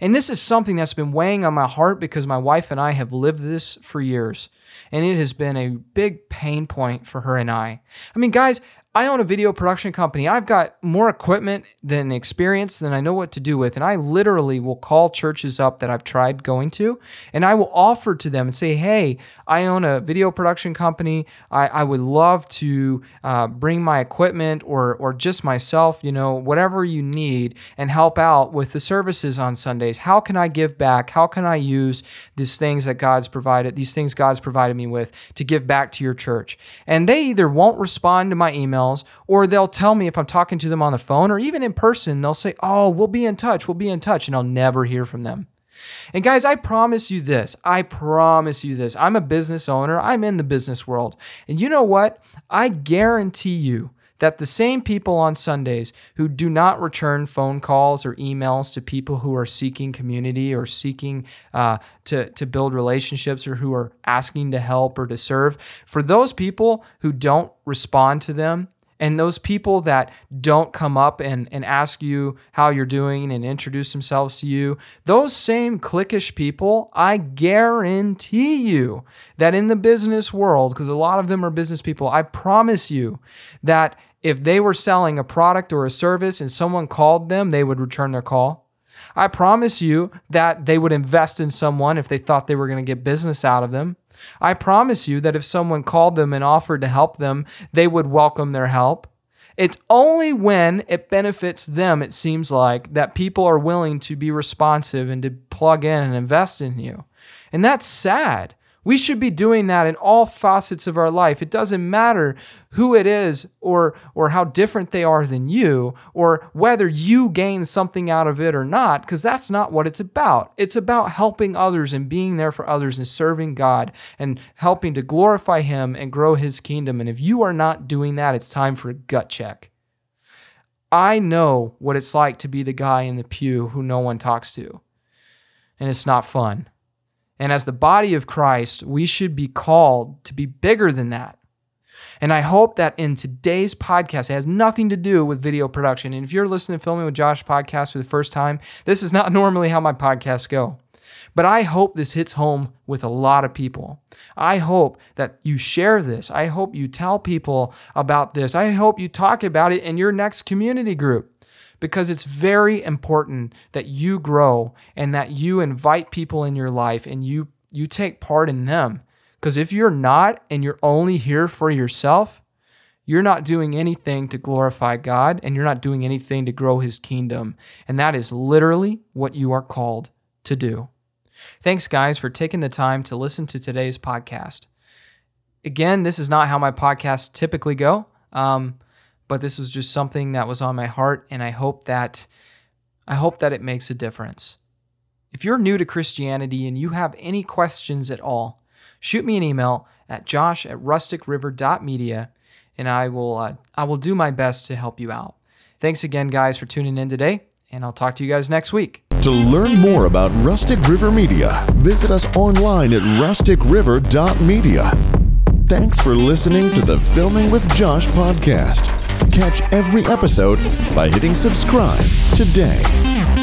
And 0.00 0.14
this 0.14 0.30
is 0.30 0.40
something 0.40 0.76
that's 0.76 0.94
been 0.94 1.10
weighing 1.10 1.44
on 1.44 1.54
my 1.54 1.66
heart 1.66 1.98
because 1.98 2.24
my 2.24 2.38
wife 2.38 2.70
and 2.70 2.80
I 2.80 2.92
have 2.92 3.12
lived 3.12 3.40
this 3.40 3.78
for 3.82 4.00
years. 4.00 4.48
And 4.92 5.04
it 5.04 5.16
has 5.16 5.32
been 5.32 5.56
a 5.56 5.70
big 5.70 6.28
pain 6.28 6.68
point 6.68 7.04
for 7.04 7.22
her 7.22 7.36
and 7.36 7.50
I. 7.50 7.82
I 8.14 8.18
mean, 8.20 8.30
guys, 8.30 8.60
I 8.96 9.08
own 9.08 9.20
a 9.20 9.24
video 9.24 9.52
production 9.52 9.92
company. 9.92 10.26
I've 10.26 10.46
got 10.46 10.82
more 10.82 11.10
equipment 11.10 11.66
than 11.82 12.10
experience 12.10 12.78
than 12.78 12.94
I 12.94 13.02
know 13.02 13.12
what 13.12 13.30
to 13.32 13.40
do 13.40 13.58
with. 13.58 13.76
And 13.76 13.84
I 13.84 13.94
literally 13.96 14.58
will 14.58 14.76
call 14.76 15.10
churches 15.10 15.60
up 15.60 15.80
that 15.80 15.90
I've 15.90 16.02
tried 16.02 16.42
going 16.42 16.70
to, 16.70 16.98
and 17.34 17.44
I 17.44 17.52
will 17.52 17.70
offer 17.74 18.14
to 18.14 18.30
them 18.30 18.46
and 18.46 18.54
say, 18.54 18.74
Hey, 18.74 19.18
I 19.46 19.66
own 19.66 19.84
a 19.84 20.00
video 20.00 20.30
production 20.30 20.72
company. 20.72 21.26
I, 21.50 21.66
I 21.66 21.84
would 21.84 22.00
love 22.00 22.48
to 22.48 23.02
uh, 23.22 23.48
bring 23.48 23.82
my 23.82 24.00
equipment 24.00 24.62
or, 24.64 24.94
or 24.94 25.12
just 25.12 25.44
myself, 25.44 26.00
you 26.02 26.10
know, 26.10 26.32
whatever 26.32 26.82
you 26.82 27.02
need, 27.02 27.54
and 27.76 27.90
help 27.90 28.18
out 28.18 28.54
with 28.54 28.72
the 28.72 28.80
services 28.80 29.38
on 29.38 29.56
Sundays. 29.56 29.98
How 29.98 30.20
can 30.20 30.38
I 30.38 30.48
give 30.48 30.78
back? 30.78 31.10
How 31.10 31.26
can 31.26 31.44
I 31.44 31.56
use 31.56 32.02
these 32.36 32.56
things 32.56 32.86
that 32.86 32.94
God's 32.94 33.28
provided, 33.28 33.76
these 33.76 33.92
things 33.92 34.14
God's 34.14 34.40
provided 34.40 34.74
me 34.74 34.86
with 34.86 35.12
to 35.34 35.44
give 35.44 35.66
back 35.66 35.92
to 35.92 36.02
your 36.04 36.14
church? 36.14 36.56
And 36.86 37.06
they 37.06 37.24
either 37.24 37.46
won't 37.46 37.78
respond 37.78 38.30
to 38.30 38.36
my 38.36 38.54
email 38.54 38.85
emails, 38.86 39.04
or 39.26 39.46
they'll 39.46 39.68
tell 39.68 39.94
me 39.94 40.06
if 40.06 40.18
I'm 40.18 40.26
talking 40.26 40.58
to 40.58 40.68
them 40.68 40.82
on 40.82 40.92
the 40.92 40.98
phone 40.98 41.30
or 41.30 41.38
even 41.38 41.62
in 41.62 41.72
person, 41.72 42.20
they'll 42.20 42.34
say, 42.34 42.54
Oh, 42.62 42.88
we'll 42.88 43.06
be 43.06 43.24
in 43.24 43.36
touch, 43.36 43.68
we'll 43.68 43.74
be 43.74 43.88
in 43.88 44.00
touch, 44.00 44.28
and 44.28 44.36
I'll 44.36 44.42
never 44.42 44.84
hear 44.84 45.04
from 45.04 45.22
them. 45.22 45.48
And 46.14 46.24
guys, 46.24 46.44
I 46.44 46.54
promise 46.54 47.10
you 47.10 47.20
this. 47.20 47.54
I 47.62 47.82
promise 47.82 48.64
you 48.64 48.76
this. 48.76 48.96
I'm 48.96 49.14
a 49.14 49.20
business 49.20 49.68
owner. 49.68 50.00
I'm 50.00 50.24
in 50.24 50.38
the 50.38 50.44
business 50.44 50.86
world. 50.86 51.16
And 51.46 51.60
you 51.60 51.68
know 51.68 51.82
what? 51.82 52.24
I 52.48 52.68
guarantee 52.68 53.56
you 53.56 53.90
that 54.18 54.38
the 54.38 54.46
same 54.46 54.80
people 54.80 55.14
on 55.14 55.34
Sundays 55.34 55.92
who 56.14 56.28
do 56.28 56.48
not 56.48 56.80
return 56.80 57.26
phone 57.26 57.60
calls 57.60 58.06
or 58.06 58.14
emails 58.14 58.72
to 58.72 58.80
people 58.80 59.18
who 59.18 59.34
are 59.34 59.46
seeking 59.46 59.92
community 59.92 60.54
or 60.54 60.66
seeking 60.66 61.24
uh, 61.52 61.78
to, 62.04 62.30
to 62.30 62.46
build 62.46 62.72
relationships 62.72 63.46
or 63.46 63.56
who 63.56 63.74
are 63.74 63.92
asking 64.04 64.50
to 64.52 64.58
help 64.58 64.98
or 64.98 65.06
to 65.06 65.16
serve, 65.16 65.56
for 65.84 66.02
those 66.02 66.32
people 66.32 66.84
who 67.00 67.12
don't 67.12 67.52
respond 67.64 68.22
to 68.22 68.32
them, 68.32 68.68
and 68.98 69.18
those 69.18 69.38
people 69.38 69.80
that 69.82 70.10
don't 70.40 70.72
come 70.72 70.96
up 70.96 71.20
and, 71.20 71.48
and 71.52 71.64
ask 71.64 72.02
you 72.02 72.36
how 72.52 72.70
you're 72.70 72.86
doing 72.86 73.30
and 73.30 73.44
introduce 73.44 73.92
themselves 73.92 74.40
to 74.40 74.46
you, 74.46 74.78
those 75.04 75.34
same 75.34 75.78
cliquish 75.78 76.34
people, 76.34 76.90
I 76.94 77.16
guarantee 77.18 78.56
you 78.56 79.04
that 79.36 79.54
in 79.54 79.66
the 79.66 79.76
business 79.76 80.32
world, 80.32 80.72
because 80.72 80.88
a 80.88 80.94
lot 80.94 81.18
of 81.18 81.28
them 81.28 81.44
are 81.44 81.50
business 81.50 81.82
people, 81.82 82.08
I 82.08 82.22
promise 82.22 82.90
you 82.90 83.18
that 83.62 83.98
if 84.22 84.42
they 84.42 84.58
were 84.58 84.74
selling 84.74 85.18
a 85.18 85.24
product 85.24 85.72
or 85.72 85.84
a 85.84 85.90
service 85.90 86.40
and 86.40 86.50
someone 86.50 86.88
called 86.88 87.28
them, 87.28 87.50
they 87.50 87.62
would 87.62 87.80
return 87.80 88.12
their 88.12 88.22
call. 88.22 88.66
I 89.14 89.28
promise 89.28 89.80
you 89.80 90.10
that 90.30 90.66
they 90.66 90.78
would 90.78 90.92
invest 90.92 91.38
in 91.38 91.50
someone 91.50 91.98
if 91.98 92.08
they 92.08 92.18
thought 92.18 92.46
they 92.46 92.56
were 92.56 92.66
going 92.66 92.84
to 92.84 92.90
get 92.90 93.04
business 93.04 93.44
out 93.44 93.62
of 93.62 93.70
them. 93.70 93.96
I 94.40 94.54
promise 94.54 95.08
you 95.08 95.20
that 95.20 95.36
if 95.36 95.44
someone 95.44 95.82
called 95.82 96.16
them 96.16 96.32
and 96.32 96.44
offered 96.44 96.80
to 96.82 96.88
help 96.88 97.16
them, 97.18 97.46
they 97.72 97.86
would 97.86 98.06
welcome 98.06 98.52
their 98.52 98.68
help. 98.68 99.06
It's 99.56 99.78
only 99.88 100.32
when 100.32 100.84
it 100.86 101.08
benefits 101.08 101.66
them, 101.66 102.02
it 102.02 102.12
seems 102.12 102.50
like, 102.50 102.92
that 102.92 103.14
people 103.14 103.44
are 103.44 103.58
willing 103.58 103.98
to 104.00 104.14
be 104.14 104.30
responsive 104.30 105.08
and 105.08 105.22
to 105.22 105.30
plug 105.30 105.84
in 105.84 106.02
and 106.02 106.14
invest 106.14 106.60
in 106.60 106.78
you. 106.78 107.04
And 107.52 107.64
that's 107.64 107.86
sad 107.86 108.54
we 108.86 108.96
should 108.96 109.18
be 109.18 109.30
doing 109.30 109.66
that 109.66 109.88
in 109.88 109.96
all 109.96 110.26
facets 110.26 110.86
of 110.86 110.96
our 110.96 111.10
life. 111.10 111.42
It 111.42 111.50
doesn't 111.50 111.90
matter 111.90 112.36
who 112.70 112.94
it 112.94 113.04
is 113.04 113.48
or 113.60 113.98
or 114.14 114.28
how 114.28 114.44
different 114.44 114.92
they 114.92 115.02
are 115.02 115.26
than 115.26 115.48
you 115.48 115.92
or 116.14 116.48
whether 116.52 116.86
you 116.86 117.28
gain 117.30 117.64
something 117.64 118.08
out 118.08 118.28
of 118.28 118.40
it 118.40 118.54
or 118.54 118.64
not 118.64 119.02
because 119.02 119.22
that's 119.22 119.50
not 119.50 119.72
what 119.72 119.88
it's 119.88 119.98
about. 119.98 120.52
It's 120.56 120.76
about 120.76 121.10
helping 121.10 121.56
others 121.56 121.92
and 121.92 122.08
being 122.08 122.36
there 122.36 122.52
for 122.52 122.64
others 122.68 122.96
and 122.96 123.08
serving 123.08 123.56
God 123.56 123.90
and 124.20 124.38
helping 124.54 124.94
to 124.94 125.02
glorify 125.02 125.62
him 125.62 125.96
and 125.96 126.12
grow 126.12 126.36
his 126.36 126.60
kingdom. 126.60 127.00
And 127.00 127.08
if 127.08 127.20
you 127.20 127.42
are 127.42 127.52
not 127.52 127.88
doing 127.88 128.14
that, 128.14 128.36
it's 128.36 128.48
time 128.48 128.76
for 128.76 128.90
a 128.90 128.94
gut 128.94 129.28
check. 129.28 129.72
I 130.92 131.18
know 131.18 131.74
what 131.80 131.96
it's 131.96 132.14
like 132.14 132.38
to 132.38 132.46
be 132.46 132.62
the 132.62 132.72
guy 132.72 133.02
in 133.02 133.16
the 133.16 133.24
pew 133.24 133.70
who 133.70 133.82
no 133.82 133.98
one 133.98 134.18
talks 134.18 134.52
to. 134.52 134.80
And 135.80 135.88
it's 135.88 136.06
not 136.06 136.24
fun. 136.24 136.68
And 137.38 137.52
as 137.52 137.64
the 137.64 137.72
body 137.72 138.14
of 138.14 138.26
Christ, 138.26 138.82
we 138.82 139.06
should 139.06 139.36
be 139.36 139.48
called 139.48 140.24
to 140.24 140.34
be 140.34 140.46
bigger 140.46 140.90
than 140.90 141.10
that. 141.10 141.38
And 142.20 142.32
I 142.32 142.40
hope 142.40 142.76
that 142.76 142.94
in 142.96 143.14
today's 143.14 143.74
podcast, 143.74 144.30
it 144.30 144.34
has 144.34 144.46
nothing 144.46 144.88
to 144.88 144.96
do 144.96 145.24
with 145.24 145.42
video 145.42 145.68
production. 145.68 146.12
And 146.12 146.24
if 146.24 146.32
you're 146.32 146.48
listening 146.48 146.78
to 146.78 146.82
Filming 146.82 147.04
with 147.04 147.14
Josh 147.14 147.44
podcast 147.44 147.92
for 147.92 147.98
the 147.98 148.04
first 148.04 148.32
time, 148.32 148.58
this 148.84 149.02
is 149.02 149.12
not 149.12 149.32
normally 149.40 149.68
how 149.68 149.80
my 149.80 149.92
podcasts 149.92 150.48
go. 150.48 150.78
But 151.34 151.44
I 151.44 151.62
hope 151.62 151.94
this 151.94 152.12
hits 152.12 152.32
home 152.32 152.72
with 152.86 153.04
a 153.04 153.08
lot 153.08 153.44
of 153.44 153.52
people. 153.52 154.02
I 154.36 154.56
hope 154.58 154.98
that 155.16 155.38
you 155.42 155.58
share 155.58 156.02
this. 156.02 156.30
I 156.30 156.46
hope 156.46 156.74
you 156.74 156.88
tell 156.88 157.18
people 157.18 157.74
about 157.94 158.34
this. 158.34 158.54
I 158.54 158.70
hope 158.70 158.98
you 158.98 159.08
talk 159.08 159.44
about 159.44 159.72
it 159.72 159.82
in 159.82 159.98
your 159.98 160.12
next 160.12 160.42
community 160.42 160.94
group 160.94 161.35
because 161.80 162.10
it's 162.10 162.24
very 162.24 162.82
important 162.82 163.54
that 163.72 163.86
you 163.86 164.18
grow 164.18 164.74
and 164.94 165.14
that 165.14 165.32
you 165.32 165.60
invite 165.60 166.10
people 166.10 166.44
in 166.44 166.56
your 166.56 166.70
life 166.70 167.06
and 167.06 167.24
you 167.24 167.48
you 167.72 167.86
take 167.86 168.20
part 168.20 168.48
in 168.48 168.64
them. 168.64 169.02
Because 169.34 169.56
if 169.56 169.72
you're 169.72 169.90
not 169.90 170.42
and 170.50 170.64
you're 170.64 170.78
only 170.82 171.18
here 171.18 171.46
for 171.46 171.70
yourself, 171.70 172.42
you're 173.04 173.22
not 173.22 173.44
doing 173.44 173.76
anything 173.76 174.28
to 174.28 174.38
glorify 174.38 174.96
God 174.96 175.40
and 175.42 175.54
you're 175.54 175.64
not 175.64 175.82
doing 175.82 176.04
anything 176.04 176.46
to 176.46 176.52
grow 176.52 176.78
his 176.78 176.98
kingdom. 176.98 177.54
And 177.86 177.98
that 177.98 178.14
is 178.14 178.32
literally 178.32 179.02
what 179.12 179.34
you 179.34 179.52
are 179.52 179.62
called 179.62 180.10
to 180.44 180.56
do. 180.56 180.88
Thanks, 181.60 181.86
guys, 181.86 182.18
for 182.18 182.30
taking 182.30 182.60
the 182.60 182.68
time 182.68 183.02
to 183.04 183.16
listen 183.16 183.46
to 183.46 183.58
today's 183.58 183.98
podcast. 183.98 184.66
Again, 185.64 186.02
this 186.02 186.18
is 186.18 186.30
not 186.30 186.48
how 186.48 186.58
my 186.58 186.70
podcasts 186.70 187.32
typically 187.32 187.74
go. 187.74 188.06
Um, 188.32 188.78
but 189.28 189.40
this 189.40 189.58
was 189.58 189.70
just 189.70 189.92
something 189.92 190.32
that 190.32 190.48
was 190.48 190.60
on 190.60 190.76
my 190.76 190.86
heart 190.86 191.26
and 191.30 191.42
I 191.42 191.50
hope 191.50 191.84
that 191.84 192.26
I 193.08 193.14
hope 193.14 193.38
that 193.38 193.52
it 193.52 193.62
makes 193.62 193.90
a 193.90 193.94
difference. 193.94 194.58
If 195.32 195.44
you're 195.44 195.58
new 195.58 195.78
to 195.78 195.84
Christianity 195.84 196.66
and 196.66 196.78
you 196.78 196.90
have 196.90 197.14
any 197.18 197.42
questions 197.42 198.10
at 198.10 198.20
all, 198.20 198.62
shoot 199.00 199.24
me 199.24 199.36
an 199.36 199.42
email 199.42 199.86
at 200.08 200.24
josh 200.24 200.64
at 200.66 200.78
rusticriver.media 200.78 202.30
and 202.78 202.88
I 202.88 203.08
will 203.08 203.36
uh, 203.36 203.54
I 203.74 203.84
will 203.84 203.96
do 203.96 204.14
my 204.14 204.30
best 204.30 204.66
to 204.66 204.76
help 204.76 205.00
you 205.00 205.10
out. 205.10 205.36
Thanks 205.78 206.04
again 206.04 206.28
guys 206.28 206.56
for 206.56 206.66
tuning 206.66 206.98
in 206.98 207.08
today 207.08 207.42
and 207.70 207.84
I'll 207.84 207.92
talk 207.92 208.16
to 208.16 208.24
you 208.24 208.30
guys 208.32 208.48
next 208.48 208.72
week. 208.72 209.02
To 209.22 209.30
learn 209.32 209.78
more 209.80 210.04
about 210.04 210.30
Rustic 210.44 210.78
River 210.88 211.10
Media, 211.10 211.66
visit 211.74 212.12
us 212.12 212.24
online 212.36 212.92
at 212.92 213.02
rusticriver.media. 213.02 214.92
Thanks 215.66 216.00
for 216.00 216.14
listening 216.14 216.72
to 216.74 216.80
the 216.82 217.00
Filming 217.00 217.50
with 217.50 217.68
Josh 217.74 218.06
podcast. 218.08 218.95
Catch 219.36 219.60
every 219.70 220.02
episode 220.06 220.58
by 220.94 221.10
hitting 221.10 221.34
subscribe 221.34 222.02
today. 222.34 223.35